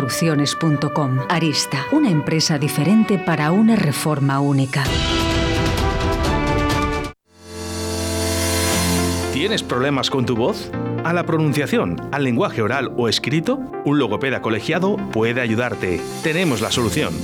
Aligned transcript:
construcciones.com. 0.00 1.18
Arista, 1.28 1.84
una 1.92 2.10
empresa 2.10 2.58
diferente 2.58 3.18
para 3.18 3.52
una 3.52 3.76
reforma 3.76 4.40
única. 4.40 4.82
¿Tienes 9.32 9.62
problemas 9.62 10.08
con 10.08 10.24
tu 10.24 10.36
voz? 10.36 10.70
¿A 11.04 11.14
la 11.14 11.24
pronunciación, 11.24 11.96
al 12.12 12.24
lenguaje 12.24 12.60
oral 12.60 12.92
o 12.96 13.08
escrito? 13.08 13.58
Un 13.86 13.98
logopeda 13.98 14.42
colegiado 14.42 14.96
puede 15.12 15.40
ayudarte. 15.40 15.98
Tenemos 16.22 16.60
la 16.60 16.70
solución 16.70 17.14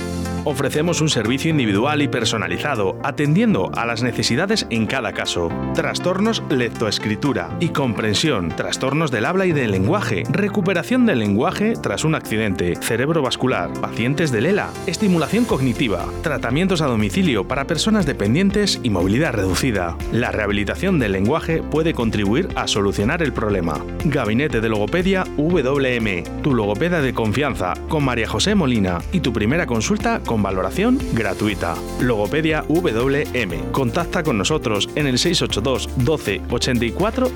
ofrecemos 0.47 1.01
un 1.01 1.09
servicio 1.09 1.51
individual 1.51 2.01
y 2.01 2.07
personalizado, 2.07 2.97
atendiendo 3.03 3.69
a 3.75 3.85
las 3.85 4.01
necesidades 4.01 4.65
en 4.69 4.85
cada 4.85 5.11
caso. 5.11 5.49
Trastornos 5.75 6.41
lectoescritura 6.49 7.49
y 7.59 7.69
comprensión, 7.69 8.49
trastornos 8.55 9.11
del 9.11 9.25
habla 9.25 9.45
y 9.45 9.51
del 9.51 9.71
lenguaje, 9.71 10.23
recuperación 10.29 11.05
del 11.05 11.19
lenguaje 11.19 11.73
tras 11.73 12.05
un 12.05 12.15
accidente, 12.15 12.77
cerebrovascular, 12.77 13.73
pacientes 13.81 14.31
de 14.31 14.39
Lela, 14.39 14.69
estimulación 14.85 15.43
cognitiva, 15.43 16.05
tratamientos 16.23 16.81
a 16.81 16.87
domicilio 16.87 17.45
para 17.45 17.67
personas 17.67 18.05
dependientes 18.05 18.79
y 18.83 18.89
movilidad 18.89 19.33
reducida. 19.33 19.97
La 20.13 20.31
rehabilitación 20.31 20.97
del 20.97 21.11
lenguaje 21.11 21.61
puede 21.61 21.93
contribuir 21.93 22.47
a 22.55 22.67
solucionar 22.67 23.21
el 23.21 23.33
problema. 23.33 23.66
Gabinete 24.05 24.61
de 24.61 24.69
Logopedia 24.69 25.25
WM, 25.37 26.23
tu 26.41 26.53
logopeda 26.53 27.01
de 27.01 27.13
confianza, 27.13 27.73
con 27.89 28.03
María 28.03 28.27
José 28.27 28.55
Molina 28.55 28.99
y 29.11 29.19
tu 29.19 29.33
primera 29.33 29.65
consulta 29.65 30.21
con 30.25 30.41
valoración 30.41 30.97
gratuita. 31.13 31.75
Logopedia 32.01 32.63
WM. 32.69 33.71
Contacta 33.71 34.23
con 34.23 34.37
nosotros 34.37 34.89
en 34.95 35.07
el 35.07 35.19
682 35.19 35.89
12 35.97 36.41
84 36.49 37.29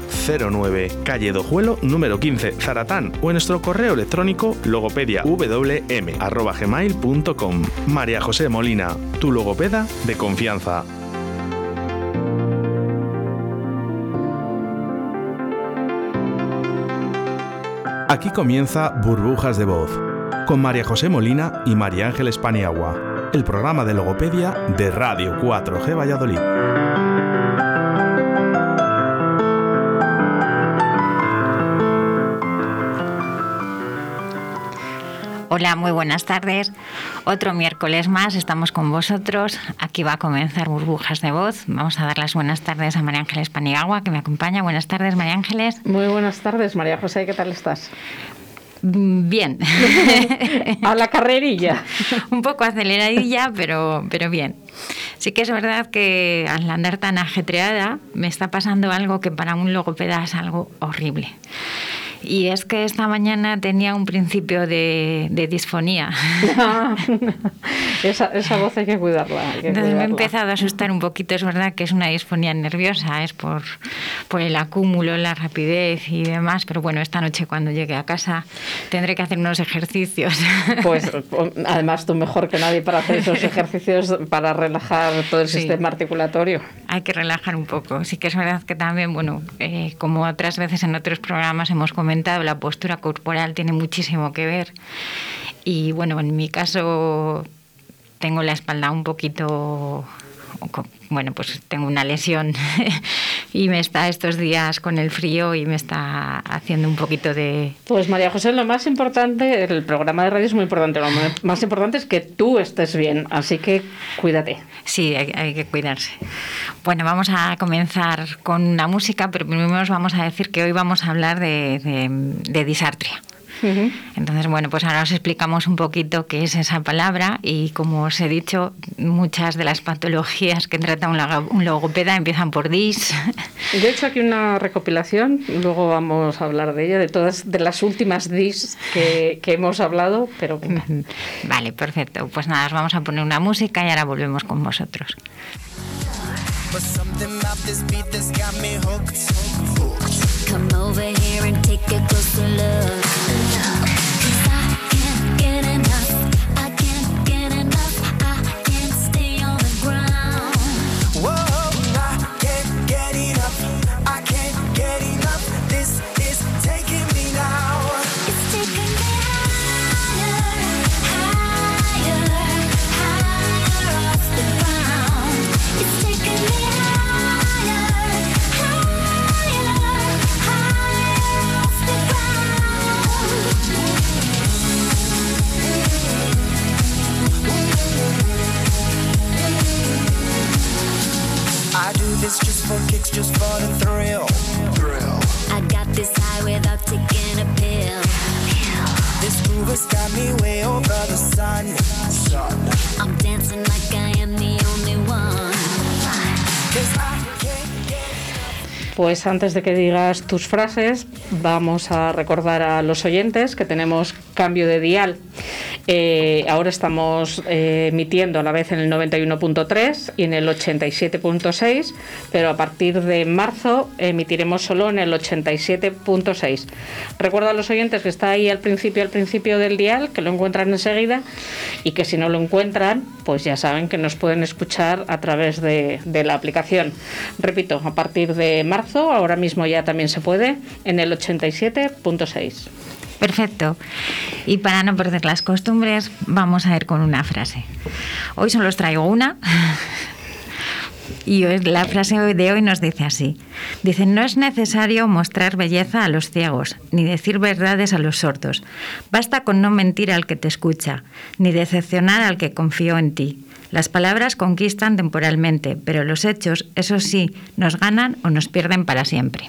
09, 0.51 0.91
calle 1.03 1.31
Dojuelo 1.31 1.77
número 1.81 2.19
15, 2.19 2.53
Zaratán 2.53 3.11
o 3.21 3.29
en 3.29 3.33
nuestro 3.33 3.61
correo 3.61 3.93
electrónico 3.93 4.55
logopediawm@gmail.com. 4.63 7.63
María 7.87 8.21
José 8.21 8.49
Molina, 8.49 8.95
tu 9.19 9.31
logopeda 9.31 9.87
de 10.05 10.15
confianza. 10.15 10.83
Aquí 18.11 18.29
comienza 18.29 18.89
Burbujas 18.89 19.55
de 19.55 19.63
Voz 19.63 19.89
con 20.45 20.61
María 20.61 20.83
José 20.83 21.07
Molina 21.07 21.63
y 21.65 21.77
María 21.77 22.07
Ángeles 22.07 22.37
Paniagua, 22.37 23.29
el 23.31 23.45
programa 23.45 23.85
de 23.85 23.93
logopedia 23.93 24.51
de 24.77 24.91
Radio 24.91 25.39
4G 25.39 25.97
Valladolid. 25.97 27.10
Hola, 35.53 35.75
muy 35.75 35.91
buenas 35.91 36.23
tardes. 36.23 36.71
Otro 37.25 37.53
miércoles 37.53 38.07
más 38.07 38.35
estamos 38.35 38.71
con 38.71 38.89
vosotros. 38.89 39.59
Aquí 39.79 40.01
va 40.01 40.13
a 40.13 40.17
comenzar 40.17 40.69
Burbujas 40.69 41.19
de 41.19 41.31
Voz. 41.31 41.65
Vamos 41.67 41.99
a 41.99 42.05
dar 42.05 42.17
las 42.17 42.35
buenas 42.35 42.61
tardes 42.61 42.95
a 42.95 43.01
María 43.01 43.19
Ángeles 43.19 43.49
Paniagua, 43.49 44.01
que 44.01 44.11
me 44.11 44.19
acompaña. 44.19 44.63
Buenas 44.63 44.87
tardes, 44.87 45.17
María 45.17 45.33
Ángeles. 45.33 45.85
Muy 45.85 46.07
buenas 46.07 46.39
tardes, 46.39 46.77
María 46.77 46.97
José. 46.99 47.25
¿Qué 47.25 47.33
tal 47.33 47.51
estás? 47.51 47.91
Bien. 48.81 49.59
a 50.83 50.95
la 50.95 51.09
carrerilla. 51.09 51.83
Un 52.31 52.41
poco 52.43 52.63
aceleradilla, 52.63 53.51
pero, 53.53 54.07
pero 54.09 54.29
bien. 54.29 54.55
Sí 55.17 55.33
que 55.33 55.41
es 55.41 55.51
verdad 55.51 55.87
que 55.87 56.47
al 56.49 56.69
andar 56.69 56.97
tan 56.97 57.17
ajetreada 57.17 57.99
me 58.13 58.27
está 58.27 58.51
pasando 58.51 58.89
algo 58.89 59.19
que 59.19 59.31
para 59.31 59.55
un 59.55 59.73
logopeda 59.73 60.23
es 60.23 60.33
algo 60.33 60.71
horrible. 60.79 61.35
Y 62.23 62.47
es 62.47 62.65
que 62.65 62.83
esta 62.83 63.07
mañana 63.07 63.59
tenía 63.59 63.95
un 63.95 64.05
principio 64.05 64.67
de, 64.67 65.29
disfonía. 65.49 66.11
esa, 68.03 68.25
esa, 68.25 68.57
voz 68.57 68.77
hay 68.77 68.85
que 68.85 68.99
cuidarla. 68.99 69.41
Entonces 69.63 69.93
me 69.93 70.01
he 70.01 70.05
empezado 70.05 70.49
a 70.49 70.53
asustar 70.53 70.91
un 70.91 70.99
poquito. 70.99 71.35
Es 71.35 71.43
verdad 71.43 71.73
que 71.73 71.83
es 71.83 71.91
una 71.91 72.07
disfonía 72.07 72.53
nerviosa, 72.53 73.23
es 73.23 73.33
por, 73.33 73.63
por 74.27 74.41
el 74.41 74.55
acúmulo, 74.55 75.17
la 75.17 75.33
rapidez 75.33 76.09
y 76.09 76.23
demás. 76.23 76.65
Pero 76.65 76.81
bueno, 76.81 77.01
esta 77.01 77.21
noche 77.21 77.47
cuando 77.47 77.71
llegue 77.71 77.95
a 77.95 78.03
casa 78.03 78.45
tendré 78.89 79.15
que 79.15 79.21
hacer 79.21 79.37
unos 79.37 79.59
ejercicios. 79.59 80.39
Pues 80.83 81.11
además 81.65 82.05
tú 82.05 82.15
mejor 82.15 82.47
que 82.47 82.57
nadie 82.57 82.81
para 82.81 82.99
hacer 82.99 83.17
esos 83.17 83.43
ejercicios 83.43 84.17
para 84.29 84.53
relajar 84.53 85.13
todo 85.29 85.41
el 85.41 85.47
sistema 85.47 85.89
articulatorio. 85.89 86.61
Hay 86.87 87.01
que 87.01 87.13
relajar 87.13 87.55
un 87.55 87.65
poco. 87.65 88.03
Sí 88.03 88.17
que 88.17 88.27
es 88.27 88.35
verdad 88.35 88.63
que 88.63 88.75
también, 88.75 89.13
bueno, 89.13 89.41
eh, 89.59 89.95
como 89.97 90.23
otras 90.23 90.57
veces 90.57 90.83
en 90.83 90.95
otros 90.95 91.19
programas 91.19 91.69
hemos 91.69 91.93
comentado, 91.93 92.10
la 92.43 92.59
postura 92.59 92.97
corporal 92.97 93.53
tiene 93.53 93.71
muchísimo 93.71 94.33
que 94.33 94.45
ver. 94.45 94.73
Y 95.63 95.91
bueno, 95.91 96.19
en 96.19 96.35
mi 96.35 96.49
caso 96.49 97.45
tengo 98.19 98.43
la 98.43 98.53
espalda 98.53 98.91
un 98.91 99.03
poquito 99.03 100.05
bueno, 101.09 101.33
pues 101.33 101.61
tengo 101.67 101.87
una 101.87 102.03
lesión 102.03 102.53
y 103.53 103.69
me 103.69 103.79
está 103.79 104.07
estos 104.07 104.37
días 104.37 104.79
con 104.79 104.97
el 104.97 105.11
frío 105.11 105.55
y 105.55 105.65
me 105.65 105.75
está 105.75 106.39
haciendo 106.39 106.87
un 106.87 106.95
poquito 106.95 107.33
de... 107.33 107.73
Pues 107.85 108.09
María 108.09 108.29
José, 108.29 108.51
lo 108.51 108.65
más 108.65 108.87
importante, 108.87 109.63
el 109.63 109.83
programa 109.83 110.23
de 110.23 110.29
radio 110.29 110.45
es 110.45 110.53
muy 110.53 110.63
importante, 110.63 110.99
lo 110.99 111.07
más 111.43 111.63
importante 111.63 111.97
es 111.97 112.05
que 112.05 112.21
tú 112.21 112.59
estés 112.59 112.95
bien, 112.95 113.27
así 113.29 113.57
que 113.57 113.81
cuídate. 114.17 114.57
Sí, 114.85 115.15
hay, 115.15 115.53
que 115.53 115.65
cuidarse. 115.65 116.11
Bueno, 116.83 117.03
vamos 117.05 117.29
a 117.29 117.55
comenzar 117.57 118.39
con 118.43 118.63
una 118.63 118.87
música, 118.87 119.31
pero 119.31 119.45
primero 119.45 119.81
os 119.81 119.89
vamos 119.89 120.13
a 120.13 120.23
decir 120.23 120.51
que 120.51 120.63
hoy 120.63 120.71
vamos 120.71 121.03
a 121.03 121.11
hablar 121.11 121.39
de, 121.39 121.79
de 122.43 122.65
disartria. 122.65 123.21
Entonces, 124.15 124.47
bueno, 124.47 124.69
pues 124.69 124.83
ahora 124.83 125.03
os 125.03 125.11
explicamos 125.11 125.67
un 125.67 125.75
poquito 125.75 126.27
qué 126.27 126.43
es 126.43 126.55
esa 126.55 126.81
palabra 126.81 127.39
y 127.43 127.69
como 127.69 128.03
os 128.03 128.19
he 128.19 128.27
dicho, 128.27 128.73
muchas 128.97 129.55
de 129.55 129.63
las 129.63 129.81
patologías 129.81 130.67
que 130.67 130.79
trata 130.79 131.07
un 131.07 131.65
logopeda 131.65 132.15
empiezan 132.15 132.51
por 132.51 132.69
DIS. 132.69 133.13
De 133.73 133.89
hecho, 133.89 134.07
aquí 134.07 134.19
una 134.19 134.59
recopilación, 134.59 135.41
luego 135.61 135.87
vamos 135.87 136.41
a 136.41 136.45
hablar 136.45 136.73
de 136.73 136.85
ella, 136.85 136.99
de 136.99 137.07
todas 137.07 137.49
de 137.49 137.59
las 137.59 137.83
últimas 137.83 138.29
DIS 138.29 138.77
que, 138.93 139.39
que 139.41 139.53
hemos 139.53 139.79
hablado, 139.79 140.29
pero 140.39 140.59
Vale, 141.43 141.73
perfecto. 141.73 142.27
Pues 142.27 142.47
nada, 142.47 142.65
os 142.67 142.73
vamos 142.73 142.93
a 142.93 143.01
poner 143.01 143.23
una 143.23 143.39
música 143.39 143.85
y 143.85 143.89
ahora 143.89 144.05
volvemos 144.05 144.43
con 144.43 144.63
vosotros. 144.63 145.15
Come 148.33 148.79
Pues 208.95 209.25
antes 209.25 209.53
de 209.53 209.61
que 209.61 209.73
digas 209.73 210.23
tus 210.23 210.47
frases, 210.47 211.07
vamos 211.31 211.91
a 211.91 212.11
recordar 212.11 212.61
a 212.61 212.81
los 212.81 213.05
oyentes 213.05 213.55
que 213.55 213.65
tenemos 213.65 214.13
cambio 214.33 214.67
de 214.67 214.79
dial. 214.79 215.17
Eh, 215.87 216.45
ahora 216.47 216.69
estamos 216.69 217.41
eh, 217.47 217.89
emitiendo 217.91 218.39
a 218.39 218.43
la 218.43 218.51
vez 218.51 218.71
en 218.71 218.79
el 218.79 218.91
91.3 218.91 220.13
y 220.17 220.23
en 220.23 220.33
el 220.33 220.47
87.6, 220.47 221.93
pero 222.31 222.49
a 222.49 222.57
partir 222.57 223.01
de 223.01 223.25
marzo 223.25 223.89
emitiremos 223.97 224.61
solo 224.61 224.89
en 224.89 224.99
el 224.99 225.11
87.6. 225.13 226.65
Recuerdo 227.17 227.49
a 227.49 227.53
los 227.53 227.69
oyentes 227.69 228.03
que 228.03 228.09
está 228.09 228.31
ahí 228.31 228.49
al 228.49 228.59
principio, 228.59 229.03
al 229.03 229.09
principio 229.09 229.57
del 229.57 229.77
dial, 229.77 230.11
que 230.11 230.21
lo 230.21 230.31
encuentran 230.31 230.69
enseguida 230.69 231.23
y 231.83 231.91
que 231.91 232.05
si 232.05 232.17
no 232.17 232.29
lo 232.29 232.39
encuentran, 232.39 233.03
pues 233.25 233.43
ya 233.43 233.57
saben 233.57 233.89
que 233.89 233.97
nos 233.97 234.15
pueden 234.15 234.43
escuchar 234.43 235.05
a 235.07 235.19
través 235.19 235.61
de, 235.61 235.99
de 236.05 236.23
la 236.23 236.35
aplicación. 236.35 236.93
Repito, 237.39 237.81
a 237.83 237.95
partir 237.95 238.35
de 238.35 238.63
marzo, 238.63 239.11
ahora 239.11 239.35
mismo 239.35 239.65
ya 239.65 239.83
también 239.83 240.09
se 240.09 240.21
puede, 240.21 240.57
en 240.85 240.99
el 240.99 241.11
87.6. 241.11 242.69
Perfecto. 243.21 243.77
Y 244.47 244.57
para 244.57 244.81
no 244.81 244.95
perder 244.95 245.25
las 245.25 245.43
costumbres, 245.43 246.09
vamos 246.25 246.65
a 246.65 246.75
ir 246.75 246.87
con 246.87 247.01
una 247.01 247.23
frase. 247.23 247.63
Hoy 248.33 248.49
solo 248.49 248.67
os 248.67 248.77
traigo 248.77 249.05
una. 249.05 249.37
Y 251.23 251.45
la 251.45 251.85
frase 251.85 252.17
de 252.33 252.51
hoy 252.51 252.63
nos 252.63 252.81
dice 252.81 253.03
así. 253.03 253.37
Dice, 253.83 254.07
no 254.07 254.23
es 254.23 254.37
necesario 254.37 255.07
mostrar 255.07 255.55
belleza 255.55 256.03
a 256.03 256.09
los 256.09 256.31
ciegos, 256.31 256.77
ni 256.89 257.03
decir 257.03 257.37
verdades 257.37 257.93
a 257.93 257.99
los 257.99 258.17
sordos. 258.17 258.63
Basta 259.11 259.43
con 259.43 259.61
no 259.61 259.69
mentir 259.69 260.11
al 260.11 260.25
que 260.25 260.35
te 260.35 260.47
escucha, 260.47 261.03
ni 261.37 261.51
decepcionar 261.51 262.23
al 262.23 262.37
que 262.37 262.55
confió 262.55 262.97
en 262.97 263.13
ti. 263.13 263.45
Las 263.69 263.87
palabras 263.87 264.35
conquistan 264.35 264.97
temporalmente, 264.97 265.75
pero 265.75 266.03
los 266.05 266.25
hechos, 266.25 266.65
eso 266.73 266.99
sí, 266.99 267.35
nos 267.55 267.77
ganan 267.77 268.17
o 268.23 268.31
nos 268.31 268.47
pierden 268.47 268.85
para 268.85 269.05
siempre. 269.05 269.45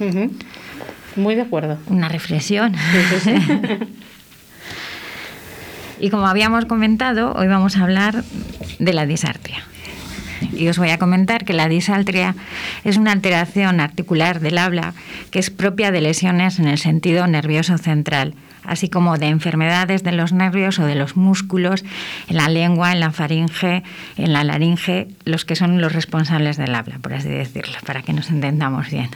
Muy 1.17 1.35
de 1.35 1.43
acuerdo. 1.43 1.79
Una 1.87 2.09
reflexión. 2.09 2.75
y 6.01 6.11
como 6.11 6.27
habíamos 6.27 6.65
comentado, 6.65 7.33
hoy 7.35 7.49
vamos 7.49 7.77
a 7.77 7.83
hablar 7.83 8.25
de 8.79 8.93
la 8.93 9.07
disartria. 9.07 9.65
Y 10.53 10.69
os 10.69 10.79
voy 10.79 10.91
a 10.91 10.99
comentar 10.99 11.45
que 11.45 11.53
la 11.53 11.69
disartria 11.69 12.35
es 12.85 12.97
una 12.97 13.13
alteración 13.13 13.81
articular 13.81 14.41
del 14.41 14.59
habla 14.59 14.95
que 15.31 15.39
es 15.39 15.51
propia 15.51 15.93
de 15.93 16.01
lesiones 16.01 16.59
en 16.59 16.67
el 16.67 16.79
sentido 16.79 17.27
nervioso 17.27 17.79
central 17.79 18.35
así 18.65 18.89
como 18.89 19.19
de 19.19 19.27
enfermedades 19.27 20.03
de 20.03 20.13
los 20.13 20.33
nervios 20.33 20.79
o 20.79 20.87
de 20.87 20.95
los 20.95 21.17
músculos 21.17 21.85
en 22.29 22.37
la 22.37 22.49
lengua, 22.49 22.93
en 22.93 23.01
la 23.01 23.11
faringe, 23.11 23.83
en 24.17 24.33
la 24.33 24.45
laringe, 24.45 25.09
los 25.25 25.45
que 25.45 25.57
son 25.57 25.81
los 25.81 25.93
responsables 25.93 26.57
del 26.57 26.75
habla, 26.75 26.99
por 26.99 27.15
así 27.15 27.29
decirlo, 27.29 27.77
para 27.85 28.03
que 28.03 28.13
nos 28.13 28.31
entendamos 28.31 28.91
bien. 28.91 29.11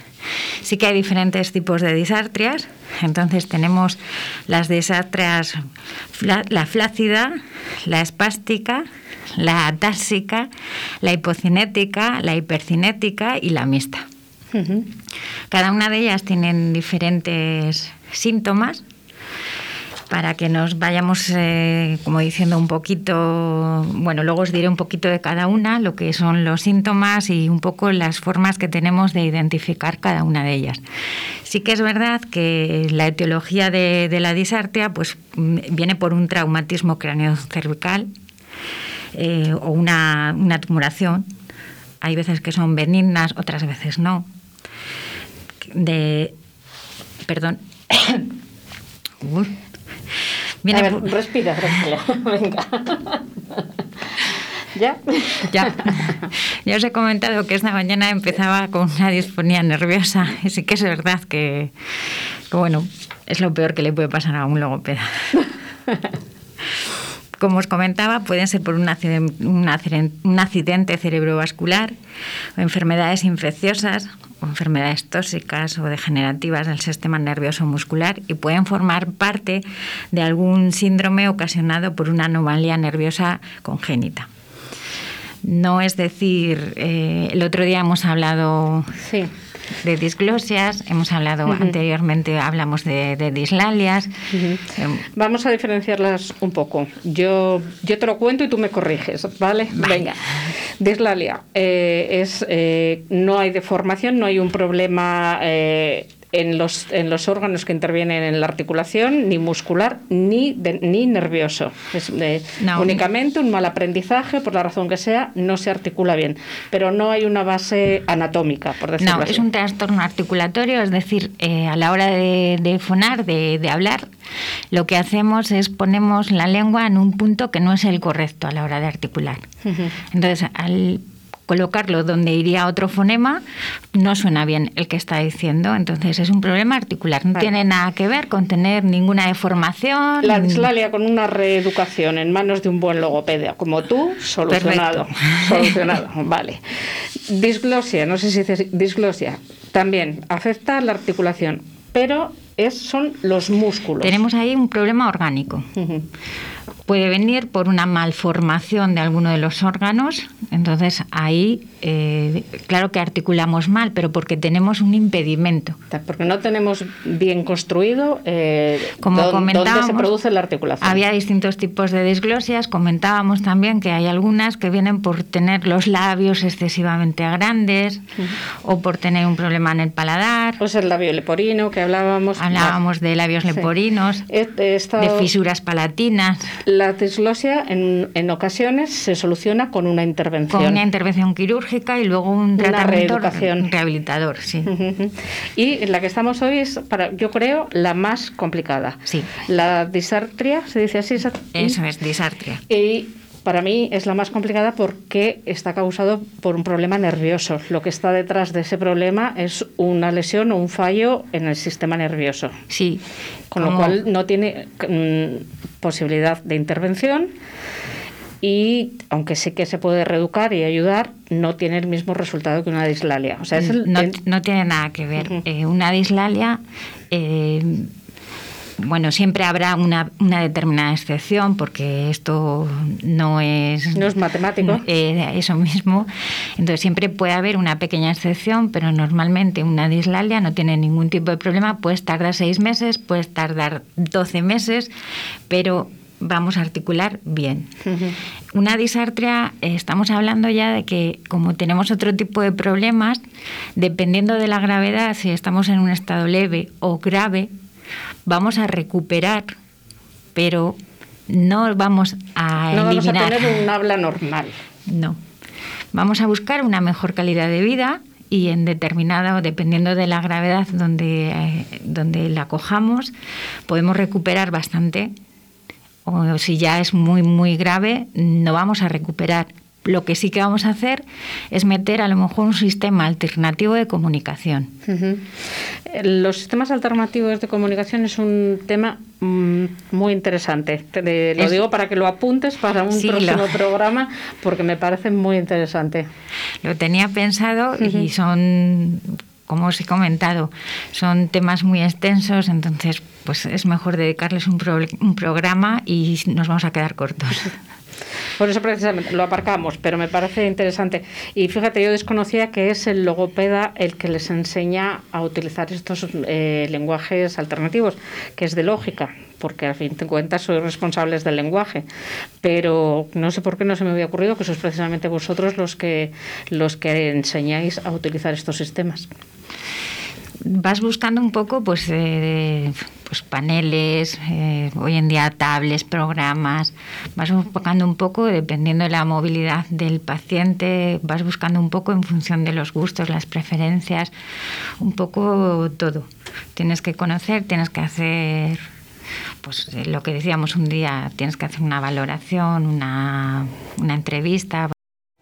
Sí 0.63 0.77
que 0.77 0.87
hay 0.87 0.95
diferentes 0.95 1.53
tipos 1.53 1.83
de 1.83 1.95
disartrias, 1.95 2.69
entonces 3.03 3.49
tenemos 3.49 3.99
las 4.47 4.69
disartrias, 4.69 5.55
la 6.21 6.67
flácida, 6.67 7.35
la 7.85 8.01
espástica, 8.01 8.85
la 9.37 9.69
atásica, 9.69 10.49
la 11.01 11.13
hipocinética, 11.13 12.21
la 12.23 12.35
hipercinética 12.35 13.39
y 13.41 13.51
la 13.51 13.67
mixta. 13.67 14.07
Cada 15.51 15.71
una 15.71 15.91
de 15.91 15.99
ellas 15.99 16.23
tienen 16.23 16.73
diferentes 16.73 17.93
síntomas 18.11 18.85
para 20.09 20.35
que 20.35 20.49
nos 20.49 20.79
vayamos, 20.79 21.31
eh, 21.35 21.99
como 22.05 22.21
diciendo 22.21 22.59
un 22.59 22.69
poquito, 22.69 23.85
bueno, 23.89 24.23
luego 24.23 24.43
os 24.43 24.53
diré 24.53 24.69
un 24.69 24.77
poquito 24.77 25.09
de 25.09 25.21
cada 25.21 25.47
una, 25.49 25.81
lo 25.81 25.97
que 25.97 26.13
son 26.13 26.45
los 26.45 26.63
síntomas 26.63 27.29
y 27.29 27.49
un 27.49 27.61
poco 27.61 27.91
las 27.91 28.21
formas 28.21 28.59
que 28.59 28.69
tenemos 28.69 29.13
de 29.13 29.25
identificar 29.25 29.99
cada 29.99 30.23
una 30.23 30.45
de 30.45 30.55
ellas. 30.55 30.81
Sí 31.43 31.61
que 31.61 31.73
es 31.73 31.81
verdad 31.81 32.21
que 32.21 32.87
la 32.91 33.09
etiología 33.09 33.71
de, 33.71 34.17
la 34.21 34.33
disartia 34.33 34.93
pues, 34.93 35.17
mm, 35.37 35.59
viene 35.73 35.97
por 35.97 36.15
un 36.15 36.29
traumatismo 36.29 36.99
craneocervical 36.99 38.07
eh, 39.15 39.55
o 39.61 39.71
una, 39.71 40.35
una. 40.39 40.61
Hay 42.01 42.15
veces 42.15 42.41
que 42.41 42.53
son 42.53 42.77
benignas, 42.77 43.35
otras 43.37 43.67
veces 43.67 43.99
no. 43.99 44.25
De, 45.75 46.35
perdón. 47.27 47.59
Viene 50.67 50.81
a 50.81 50.83
ver, 50.83 51.01
respira, 51.01 51.55
respira. 51.55 51.99
Venga. 52.25 52.67
¿Ya? 54.75 54.97
Ya. 55.53 55.73
Ya 56.65 56.77
os 56.77 56.83
he 56.83 56.91
comentado 56.91 57.47
que 57.47 57.55
esta 57.55 57.71
mañana 57.71 58.11
empezaba 58.11 58.67
con 58.67 58.91
una 58.91 59.11
disfonía 59.11 59.63
nerviosa. 59.63 60.27
Y 60.43 60.51
sí 60.51 60.65
que 60.65 60.75
es 60.75 60.83
verdad 60.83 61.21
que, 61.21 61.71
que 62.51 62.57
bueno, 62.57 62.85
es 63.27 63.39
lo 63.39 63.55
peor 63.55 63.75
que 63.75 63.83
le 63.83 63.93
puede 63.93 64.09
pasar 64.09 64.35
a 64.35 64.45
un 64.45 64.59
logopeda. 64.59 65.03
Como 67.39 67.59
os 67.59 67.69
comentaba, 67.69 68.25
pueden 68.25 68.49
ser 68.49 68.61
por 68.61 68.75
un 68.75 68.89
accidente 69.69 70.97
cerebrovascular 70.97 71.93
o 72.57 72.61
enfermedades 72.61 73.23
infecciosas 73.23 74.09
enfermedades 74.43 75.09
tóxicas 75.09 75.79
o 75.79 75.85
degenerativas 75.85 76.67
del 76.67 76.81
sistema 76.81 77.19
nervioso 77.19 77.67
muscular 77.67 78.21
y 78.29 78.35
pueden 78.35 78.67
formar 78.67 79.13
parte 79.13 79.63
de 80.13 80.23
algún 80.23 80.73
síndrome 80.73 81.29
ocasionado 81.29 81.95
por 81.95 82.11
una 82.11 82.27
anomalía 82.27 82.77
nerviosa 82.77 83.41
congénita. 83.63 84.29
No 85.43 85.81
es 85.81 85.97
decir, 85.97 86.73
eh, 86.77 87.29
el 87.33 87.43
otro 87.43 87.65
día 87.65 87.81
hemos 87.81 88.05
hablado 88.05 88.85
sí 89.11 89.25
de 89.85 89.97
disglosias, 89.97 90.85
hemos 90.89 91.13
hablado 91.13 91.51
anteriormente, 91.53 92.39
hablamos 92.39 92.85
de, 92.85 93.31
dislalias. 93.33 94.09
Em, 94.33 94.99
Vamos 95.15 95.47
a 95.47 95.51
diferenciarlas 95.51 96.35
un 96.41 96.51
poco. 96.51 96.87
Yo, 97.05 97.63
yo 97.83 97.99
te 97.99 98.07
lo 98.07 98.19
cuento 98.19 98.45
y 98.45 98.49
tú 98.49 98.59
me 98.59 98.69
corriges, 98.69 99.27
¿vale? 99.39 99.69
Venga. 99.73 100.15
Dislalia 100.79 101.43
eh, 101.55 102.21
es 102.23 102.45
eh, 102.49 103.05
no 103.09 103.39
hay 103.39 103.51
deformación, 103.51 104.19
no 104.19 104.27
hay 104.27 104.39
un 104.39 104.51
problema 104.51 105.39
eh, 105.43 106.09
en 106.33 106.59
los, 106.59 106.87
en 106.91 107.11
los 107.11 107.29
órganos 107.29 107.65
que 107.65 107.73
intervienen 107.73 108.23
en 108.23 108.41
la 108.41 108.47
articulación, 108.47 109.29
ni 109.29 109.39
muscular 109.39 109.99
ni, 110.09 110.53
ni 110.53 111.07
nervioso. 111.07 111.73
Es, 111.95 112.13
Únicamente 112.81 113.41
un 113.41 113.51
mal 113.51 113.65
aprendizaje, 113.65 114.41
por 114.41 114.55
la 114.55 114.63
razón 114.63 114.89
que 114.89 114.97
sea, 114.97 115.31
no 115.35 115.57
se 115.57 115.71
articula 115.71 116.17
bien. 116.17 116.37
Pero 116.71 116.91
no 116.91 117.11
hay 117.11 117.25
una 117.25 117.43
base 117.43 118.03
anatómica, 118.07 118.73
por 118.75 118.91
decirlo 118.91 119.17
no, 119.17 119.23
así. 119.23 119.33
es 119.33 119.39
un 119.39 119.51
trastorno 119.51 120.01
articulatorio, 120.03 120.83
es 120.83 120.91
decir, 120.91 121.33
eh, 121.39 121.67
a 121.67 121.77
la 121.77 121.93
hora 121.93 122.07
de, 122.07 122.59
de 122.61 122.79
fonar, 122.79 123.25
de, 123.25 123.59
de, 123.59 123.71
hablar, 123.71 124.09
lo 124.71 124.87
que 124.87 124.97
hacemos 124.97 125.51
es 125.51 125.69
ponemos 125.69 126.31
la 126.31 126.47
lengua 126.47 126.87
en 126.87 126.99
un 126.99 127.13
punto 127.13 127.51
que 127.51 127.61
no 127.61 127.73
es 127.73 127.85
el 127.85 128.01
correcto 128.01 128.47
a 128.47 128.53
la 128.53 128.65
hora 128.65 128.81
de 128.81 128.87
articular. 128.87 129.39
Entonces, 130.13 130.49
al 130.55 131.01
colocarlo 131.47 132.03
donde 132.05 132.33
iría 132.33 132.67
otro 132.67 132.89
fonema, 132.89 133.41
no 133.93 134.15
suena 134.17 134.45
bien 134.45 134.73
el 134.75 134.89
que 134.89 134.97
está 134.97 135.19
diciendo. 135.21 135.75
Entonces 135.75 136.19
es 136.19 136.29
un 136.29 136.41
problema 136.41 136.77
articular. 136.77 137.25
No 137.25 137.39
tiene 137.39 137.65
nada 137.65 137.93
que 137.93 138.09
ver 138.09 138.29
con 138.29 138.47
tener 138.47 138.85
ninguna 138.85 139.27
deformación. 139.29 140.27
La 140.27 140.41
dislalia 140.41 140.91
con 140.91 141.03
una 141.03 141.27
reeducación 141.27 142.19
en 142.19 142.33
manos 142.33 142.63
de 142.63 142.69
un 142.69 142.81
buen 142.81 143.01
logopeda 143.01 143.55
como 143.55 143.85
tú, 143.85 144.13
solucionado. 144.21 145.07
Solucionado, 145.49 146.09
vale. 146.25 146.61
Disglosia, 147.29 148.07
no 148.07 148.19
sé 148.19 148.31
si 148.31 148.41
dices 148.41 148.67
disglosia, 148.73 149.39
también 149.73 150.21
afecta 150.29 150.81
la 150.81 150.93
articulación, 150.93 151.63
pero 151.93 152.33
es, 152.57 152.79
son 152.79 153.13
los 153.23 153.51
músculos. 153.51 154.03
Tenemos 154.03 154.35
ahí 154.35 154.55
un 154.55 154.69
problema 154.69 155.09
orgánico 155.09 155.63
puede 156.87 157.09
venir 157.09 157.49
por 157.49 157.69
una 157.69 157.85
malformación 157.85 158.95
de 158.95 159.01
alguno 159.01 159.31
de 159.31 159.39
los 159.39 159.63
órganos, 159.65 160.29
entonces 160.53 161.03
ahí 161.11 161.69
eh, 161.83 162.45
claro 162.69 162.93
que 162.93 163.01
articulamos 163.01 163.69
mal, 163.69 163.93
pero 163.93 164.13
porque 164.13 164.37
tenemos 164.37 164.81
un 164.81 164.95
impedimento. 164.95 165.75
Porque 166.07 166.25
no 166.25 166.39
tenemos 166.39 166.85
bien 167.05 167.45
construido 167.45 168.21
eh, 168.25 168.81
Como 169.01 169.23
dónde 169.23 169.83
se 169.85 169.95
produce 169.95 170.31
la 170.31 170.41
articulación. 170.41 170.89
Había 170.89 171.11
distintos 171.11 171.57
tipos 171.57 171.91
de 171.91 172.05
disglosias, 172.05 172.69
comentábamos 172.69 173.43
también 173.43 173.81
que 173.81 173.91
hay 173.91 174.07
algunas 174.07 174.57
que 174.57 174.71
vienen 174.71 175.03
por 175.03 175.25
tener 175.25 175.67
los 175.67 175.87
labios 175.89 176.45
excesivamente 176.45 177.25
grandes 177.25 178.01
o 178.63 178.81
por 178.81 178.97
tener 178.97 179.27
un 179.27 179.35
problema 179.35 179.73
en 179.73 179.81
el 179.81 179.91
paladar. 179.91 180.57
Pues 180.59 180.75
el 180.77 180.89
labio 180.89 181.13
leporino 181.13 181.71
que 181.71 181.81
hablábamos. 181.81 182.41
Hablábamos 182.41 183.01
de 183.01 183.17
labios 183.17 183.45
leporinos, 183.45 184.25
de 184.29 185.13
fisuras 185.19 185.61
palatinas. 185.61 186.39
La 186.65 186.76
disglosia 186.93 187.65
en, 187.67 188.11
en 188.15 188.31
ocasiones 188.31 188.93
se 188.93 189.15
soluciona 189.15 189.71
con 189.71 189.87
una 189.87 190.03
intervención. 190.03 190.63
Con 190.63 190.73
una 190.73 190.83
intervención 190.83 191.35
quirúrgica 191.35 191.99
y 191.99 192.05
luego 192.05 192.31
un 192.31 192.57
tratamiento 192.57 193.19
rehabilitador. 193.19 194.39
Sí. 194.39 194.65
Y 195.57 195.87
la 195.87 196.01
que 196.01 196.07
estamos 196.07 196.43
hoy 196.43 196.59
es, 196.59 196.79
para, 196.89 197.13
yo 197.13 197.31
creo, 197.31 197.69
la 197.73 197.95
más 197.95 198.31
complicada. 198.31 198.99
Sí. 199.05 199.23
La 199.49 199.87
disartria, 199.87 200.67
¿se 200.67 200.81
dice 200.81 200.99
así? 200.99 201.15
Eso 201.15 201.85
es, 201.85 202.01
disartria. 202.01 202.61
Y 202.69 203.09
para 203.43 203.63
mí 203.63 203.89
es 203.93 204.07
la 204.07 204.15
más 204.15 204.31
complicada 204.31 204.73
porque 204.73 205.41
está 205.47 205.73
causado 205.73 206.21
por 206.41 206.57
un 206.57 206.65
problema 206.65 206.99
nervioso. 206.99 207.61
Lo 207.71 207.81
que 207.81 207.89
está 207.89 208.11
detrás 208.13 208.53
de 208.53 208.63
ese 208.63 208.77
problema 208.77 209.35
es 209.37 209.65
una 209.77 210.11
lesión 210.11 210.51
o 210.51 210.57
un 210.57 210.69
fallo 210.69 211.25
en 211.33 211.47
el 211.47 211.55
sistema 211.55 211.97
nervioso. 211.97 212.51
Sí. 212.69 213.01
Con 213.49 213.65
lo 213.65 213.77
cual 213.77 214.13
no 214.13 214.27
tiene 214.27 214.67
mm, 214.89 215.66
posibilidad 215.81 216.43
de 216.43 216.55
intervención 216.55 217.29
y 218.41 218.93
aunque 219.09 219.35
sí 219.35 219.53
que 219.53 219.67
se 219.67 219.79
puede 219.79 220.05
reeducar 220.05 220.53
y 220.53 220.63
ayudar, 220.65 221.11
no 221.31 221.57
tiene 221.57 221.79
el 221.79 221.87
mismo 221.87 222.15
resultado 222.15 222.63
que 222.63 222.71
una 222.71 222.85
dislalia. 222.87 223.39
O 223.41 223.45
sea, 223.45 223.61
no, 223.61 224.43
tiene 224.43 224.65
nada 224.65 224.91
que 224.91 225.07
ver. 225.07 225.43
Eh, 225.45 225.67
una 225.67 225.91
dislalia, 225.91 226.61
eh, 227.11 227.63
bueno, 228.79 229.11
siempre 229.11 229.45
habrá 229.45 229.75
una, 229.75 230.11
determinada 230.19 230.93
excepción 230.93 231.57
porque 231.57 232.11
esto 232.11 232.69
no 233.03 233.41
es... 233.41 233.97
No 233.97 234.07
es 234.07 234.17
matemático. 234.17 234.81
Eh, 234.87 235.33
eso 235.35 235.55
mismo. 235.55 236.07
Entonces 236.59 236.81
siempre 236.81 237.09
puede 237.09 237.33
haber 237.33 237.57
una 237.57 237.79
pequeña 237.79 238.11
excepción, 238.11 238.71
pero 238.71 238.93
normalmente 238.93 239.63
una 239.63 239.89
dislalia 239.89 240.41
no 240.41 240.53
tiene 240.53 240.77
ningún 240.77 241.11
tipo 241.11 241.31
de 241.31 241.39
problema. 241.39 241.79
Puedes 241.79 242.05
tardar 242.05 242.35
seis 242.35 242.61
meses, 242.61 242.99
puedes 242.99 243.33
tardar 243.33 243.83
doce 243.97 244.43
meses, 244.43 244.91
pero 245.49 245.91
vamos 246.21 246.57
a 246.57 246.61
articular 246.61 247.21
bien. 247.25 247.69
Una 248.55 248.77
disartria, 248.77 249.53
eh, 249.61 249.75
estamos 249.75 250.11
hablando 250.11 250.49
ya 250.49 250.73
de 250.73 250.85
que 250.85 251.21
como 251.29 251.55
tenemos 251.55 251.91
otro 251.91 252.15
tipo 252.15 252.41
de 252.41 252.53
problemas, 252.53 253.21
dependiendo 253.75 254.35
de 254.35 254.49
la 254.49 254.61
gravedad, 254.61 255.15
si 255.15 255.31
estamos 255.31 255.69
en 255.69 255.79
un 255.79 255.91
estado 255.91 256.27
leve 256.27 256.71
o 256.79 256.99
grave, 256.99 257.49
vamos 258.27 258.59
a 258.59 258.67
recuperar, 258.67 259.45
pero 260.35 260.77
no 261.29 261.75
vamos 261.75 262.17
a 262.35 262.73
no 262.75 262.85
vamos 262.85 263.09
a 263.09 263.13
tener 263.13 263.63
un 263.63 263.71
habla 263.71 263.97
normal. 263.97 264.47
No. 264.85 265.17
Vamos 265.93 266.21
a 266.21 266.27
buscar 266.27 266.63
una 266.63 266.83
mejor 266.83 267.15
calidad 267.15 267.49
de 267.49 267.63
vida 267.63 268.03
y 268.29 268.49
en 268.49 268.67
determinada, 268.67 269.41
dependiendo 269.41 269.95
de 269.95 270.07
la 270.07 270.21
gravedad 270.21 270.67
donde, 270.71 271.31
eh, 271.31 271.67
donde 271.85 272.29
la 272.29 272.49
cojamos, 272.49 273.13
podemos 273.67 273.97
recuperar 273.97 274.51
bastante 274.51 275.13
o 276.05 276.39
si 276.39 276.57
ya 276.57 276.79
es 276.79 276.95
muy, 276.95 277.23
muy 277.23 277.57
grave, 277.57 278.07
no 278.15 278.53
vamos 278.53 278.83
a 278.83 278.89
recuperar. 278.89 279.49
Lo 279.87 280.05
que 280.05 280.15
sí 280.15 280.31
que 280.31 280.41
vamos 280.41 280.65
a 280.65 280.71
hacer 280.71 281.05
es 281.51 281.65
meter 281.65 282.03
a 282.03 282.09
lo 282.09 282.17
mejor 282.17 282.47
un 282.47 282.55
sistema 282.55 283.07
alternativo 283.07 283.75
de 283.75 283.87
comunicación. 283.87 284.69
Los 286.03 286.39
sistemas 286.39 286.71
alternativos 286.71 287.41
de 287.41 287.49
comunicación 287.49 288.05
es 288.05 288.19
un 288.19 288.61
tema 288.67 288.99
mm, 289.21 289.65
muy 289.93 290.13
interesante. 290.13 290.85
Te, 290.91 291.35
lo 291.35 291.49
digo 291.49 291.71
para 291.71 291.89
que 291.89 291.97
lo 291.97 292.07
apuntes 292.07 292.57
para 292.57 292.83
un 292.83 293.01
próximo 293.01 293.47
programa 293.53 294.09
porque 294.43 294.63
me 294.63 294.77
parece 294.77 295.11
muy 295.11 295.37
interesante. 295.37 296.07
Lo 296.63 296.77
tenía 296.77 297.09
pensado 297.09 297.77
y 297.81 298.09
son 298.09 299.01
como 299.47 299.67
os 299.67 299.81
he 299.81 299.85
comentado, 299.85 300.51
son 300.91 301.29
temas 301.29 301.63
muy 301.63 301.81
extensos, 301.81 302.49
entonces 302.49 303.01
pues 303.23 303.47
es 303.47 303.65
mejor 303.65 303.97
dedicarles 303.97 304.49
un, 304.49 304.59
un 305.01 305.15
programa 305.15 305.83
y 305.87 306.21
nos 306.27 306.49
vamos 306.49 306.65
a 306.65 306.73
quedar 306.73 306.97
cortos. 306.97 307.31
Por 308.39 308.51
eso 308.51 308.61
precisamente 308.61 309.13
lo 309.13 309.23
aparcamos, 309.23 309.79
pero 309.79 309.97
me 309.97 310.09
parece 310.09 310.47
interesante. 310.47 311.03
Y 311.35 311.49
fíjate, 311.49 311.83
yo 311.83 311.91
desconocía 311.91 312.51
que 312.51 312.71
es 312.71 312.87
el 312.87 313.05
logopeda 313.05 313.73
el 313.77 313.97
que 313.97 314.09
les 314.09 314.31
enseña 314.31 315.03
a 315.13 315.23
utilizar 315.23 315.73
estos 315.73 316.07
eh, 316.13 316.67
lenguajes 316.71 317.39
alternativos, 317.39 317.97
que 318.35 318.45
es 318.45 318.55
de 318.55 318.63
lógica, 318.63 319.15
porque 319.39 319.67
al 319.67 319.75
fin 319.75 319.97
de 319.97 320.07
cuentas 320.07 320.43
sois 320.43 320.63
responsables 320.63 321.25
del 321.25 321.37
lenguaje. 321.37 321.85
Pero 322.41 323.09
no 323.15 323.31
sé 323.31 323.41
por 323.41 323.57
qué 323.57 323.65
no 323.65 323.77
se 323.77 323.85
me 323.85 323.91
había 323.91 324.07
ocurrido 324.07 324.37
que 324.37 324.45
sois 324.45 324.59
precisamente 324.59 325.09
vosotros 325.09 325.57
los 325.57 325.77
que, 325.77 326.13
los 326.51 326.77
que 326.77 327.11
enseñáis 327.11 327.79
a 327.85 327.91
utilizar 327.91 328.35
estos 328.35 328.57
sistemas 328.57 329.09
vas 330.45 330.81
buscando 330.81 331.21
un 331.21 331.31
poco 331.31 331.63
pues, 331.63 331.87
eh, 331.89 332.73
pues 333.05 333.23
paneles, 333.23 334.19
eh, 334.29 334.71
hoy 334.77 334.95
en 334.95 335.09
día 335.09 335.31
tablets, 335.31 335.85
programas, 335.85 336.73
vas 337.15 337.31
buscando 337.31 337.85
un 337.85 337.97
poco, 337.97 338.27
dependiendo 338.27 338.85
de 338.85 338.91
la 338.91 339.05
movilidad 339.05 339.67
del 339.71 340.01
paciente, 340.01 341.01
vas 341.03 341.23
buscando 341.23 341.61
un 341.61 341.71
poco 341.71 341.93
en 341.93 342.03
función 342.03 342.45
de 342.45 342.53
los 342.53 342.73
gustos, 342.73 343.09
las 343.09 343.27
preferencias, 343.27 344.13
un 344.81 344.93
poco 344.93 345.71
todo. 345.77 346.05
Tienes 346.55 346.83
que 346.83 346.95
conocer, 346.95 347.45
tienes 347.45 347.71
que 347.71 347.81
hacer 347.81 348.59
pues 349.41 349.71
lo 349.87 350.03
que 350.03 350.13
decíamos 350.13 350.57
un 350.57 350.65
día, 350.65 351.11
tienes 351.17 351.37
que 351.37 351.47
hacer 351.47 351.63
una 351.63 351.81
valoración, 351.81 352.67
una, 352.67 353.47
una 353.79 353.95
entrevista. 353.95 354.69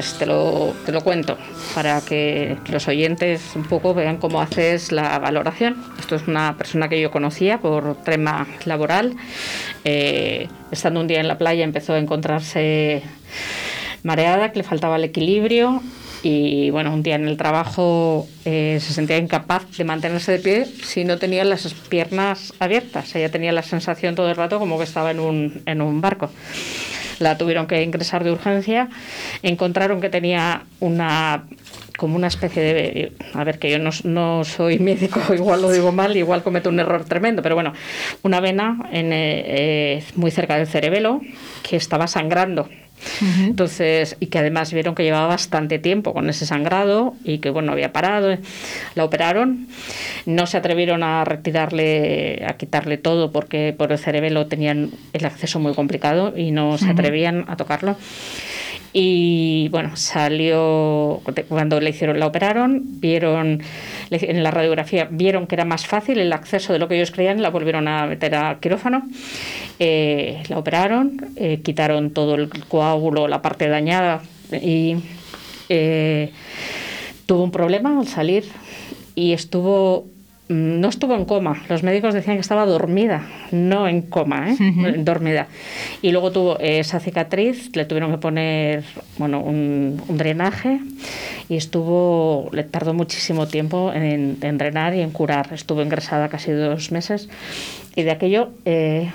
Pues 0.00 0.14
te 0.14 0.24
lo, 0.24 0.74
te 0.86 0.92
lo 0.92 1.02
cuento 1.02 1.36
para 1.74 2.00
que 2.00 2.56
los 2.70 2.88
oyentes 2.88 3.54
un 3.54 3.64
poco 3.64 3.92
vean 3.92 4.16
cómo 4.16 4.40
haces 4.40 4.92
la 4.92 5.18
valoración. 5.18 5.76
Esto 5.98 6.16
es 6.16 6.26
una 6.26 6.56
persona 6.56 6.88
que 6.88 6.98
yo 6.98 7.10
conocía 7.10 7.58
por 7.58 7.96
tema 8.02 8.46
laboral. 8.64 9.14
Eh, 9.84 10.48
estando 10.70 11.00
un 11.00 11.06
día 11.06 11.20
en 11.20 11.28
la 11.28 11.36
playa 11.36 11.64
empezó 11.64 11.92
a 11.92 11.98
encontrarse 11.98 13.02
mareada, 14.02 14.52
que 14.52 14.60
le 14.60 14.64
faltaba 14.64 14.96
el 14.96 15.04
equilibrio 15.04 15.82
y 16.22 16.70
bueno, 16.70 16.94
un 16.94 17.02
día 17.02 17.16
en 17.16 17.28
el 17.28 17.36
trabajo 17.36 18.26
eh, 18.46 18.78
se 18.80 18.94
sentía 18.94 19.18
incapaz 19.18 19.64
de 19.76 19.84
mantenerse 19.84 20.32
de 20.32 20.38
pie 20.38 20.64
si 20.64 21.04
no 21.04 21.18
tenía 21.18 21.44
las 21.44 21.74
piernas 21.90 22.54
abiertas. 22.58 23.14
Ella 23.16 23.30
tenía 23.30 23.52
la 23.52 23.62
sensación 23.62 24.14
todo 24.14 24.30
el 24.30 24.36
rato 24.36 24.58
como 24.58 24.78
que 24.78 24.84
estaba 24.84 25.10
en 25.10 25.20
un, 25.20 25.62
en 25.66 25.82
un 25.82 26.00
barco. 26.00 26.30
La 27.20 27.38
tuvieron 27.38 27.66
que 27.68 27.82
ingresar 27.82 28.24
de 28.24 28.32
urgencia. 28.32 28.88
Encontraron 29.42 30.00
que 30.00 30.10
tenía 30.10 30.64
una 30.80 31.44
como 32.00 32.16
una 32.16 32.28
especie 32.28 32.62
de... 32.62 33.12
A 33.34 33.44
ver, 33.44 33.58
que 33.58 33.70
yo 33.70 33.78
no, 33.78 34.44
soy 34.44 34.78
médico, 34.78 35.20
igual 35.34 35.60
lo 35.60 35.70
digo 35.70 35.92
mal, 35.92 36.16
igual 36.16 36.42
cometo 36.42 36.70
un 36.70 36.80
error 36.80 37.04
tremendo, 37.04 37.42
pero 37.42 37.54
bueno, 37.54 37.74
una 38.22 38.40
vena 38.40 38.88
en, 38.90 39.12
eh, 39.12 39.44
eh, 39.46 40.04
muy 40.14 40.30
cerca 40.30 40.56
del 40.56 40.66
cerebelo 40.66 41.20
que 41.62 41.76
estaba 41.76 42.06
sangrando 42.06 42.70
entonces, 43.20 44.16
y 44.20 44.26
que 44.26 44.38
además 44.38 44.72
vieron 44.72 44.94
que 44.94 45.02
llevaba 45.02 45.26
bastante 45.26 45.78
tiempo 45.78 46.12
con 46.12 46.28
ese 46.28 46.46
sangrado 46.46 47.14
y 47.24 47.38
que 47.38 47.50
bueno, 47.50 47.72
había 47.72 47.92
parado, 47.92 48.36
la 48.94 49.04
operaron, 49.04 49.68
no 50.26 50.46
se 50.46 50.56
atrevieron 50.56 51.02
a 51.02 51.24
retirarle, 51.24 52.44
a 52.46 52.54
quitarle 52.54 52.98
todo 52.98 53.32
porque 53.32 53.74
por 53.76 53.92
el 53.92 53.98
cerebelo 53.98 54.46
tenían 54.46 54.90
el 55.12 55.24
acceso 55.24 55.58
muy 55.60 55.74
complicado 55.74 56.36
y 56.36 56.50
no 56.50 56.78
se 56.78 56.90
atrevían 56.90 57.44
a 57.48 57.56
tocarlo. 57.56 57.96
Y 58.92 59.68
bueno, 59.68 59.96
salió 59.96 61.20
cuando 61.48 61.80
le 61.80 61.90
hicieron, 61.90 62.18
la 62.18 62.26
operaron, 62.26 62.82
vieron 63.00 63.62
en 64.10 64.42
la 64.42 64.50
radiografía, 64.50 65.06
vieron 65.10 65.46
que 65.46 65.54
era 65.54 65.64
más 65.64 65.86
fácil 65.86 66.18
el 66.18 66.32
acceso 66.32 66.72
de 66.72 66.80
lo 66.80 66.88
que 66.88 66.96
ellos 66.96 67.12
creían, 67.12 67.40
la 67.40 67.50
volvieron 67.50 67.86
a 67.86 68.06
meter 68.06 68.34
a 68.34 68.58
quirófano, 68.58 69.08
eh, 69.78 70.42
la 70.48 70.58
operaron, 70.58 71.32
eh, 71.36 71.60
quitaron 71.62 72.10
todo 72.10 72.34
el 72.34 72.48
coágulo, 72.66 73.28
la 73.28 73.42
parte 73.42 73.68
dañada 73.68 74.22
y 74.50 74.96
eh, 75.68 76.32
tuvo 77.26 77.44
un 77.44 77.52
problema 77.52 77.96
al 77.96 78.08
salir 78.08 78.44
y 79.14 79.32
estuvo 79.32 80.08
no 80.50 80.88
estuvo 80.88 81.14
en 81.14 81.26
coma. 81.26 81.62
Los 81.68 81.84
médicos 81.84 82.12
decían 82.12 82.36
que 82.36 82.40
estaba 82.40 82.66
dormida, 82.66 83.24
no 83.52 83.86
en 83.86 84.02
coma, 84.02 84.50
¿eh? 84.50 84.56
dormida. 84.98 85.46
Y 86.02 86.10
luego 86.10 86.32
tuvo 86.32 86.58
esa 86.58 86.98
cicatriz, 86.98 87.70
le 87.76 87.84
tuvieron 87.84 88.10
que 88.10 88.18
poner 88.18 88.84
bueno, 89.16 89.40
un, 89.40 90.02
drenaje 90.08 90.80
y 91.48 91.56
estuvo, 91.56 92.50
le 92.52 92.64
tardó 92.64 92.94
muchísimo 92.94 93.46
tiempo 93.46 93.92
en, 93.94 94.40
drenar 94.58 94.94
y 94.94 95.02
en 95.02 95.10
curar. 95.10 95.50
Estuvo 95.52 95.82
ingresada 95.82 96.28
casi 96.28 96.50
dos 96.50 96.90
meses 96.90 97.28
y 97.94 98.02
de 98.02 98.10
aquello, 98.10 98.50
eh, 98.64 99.08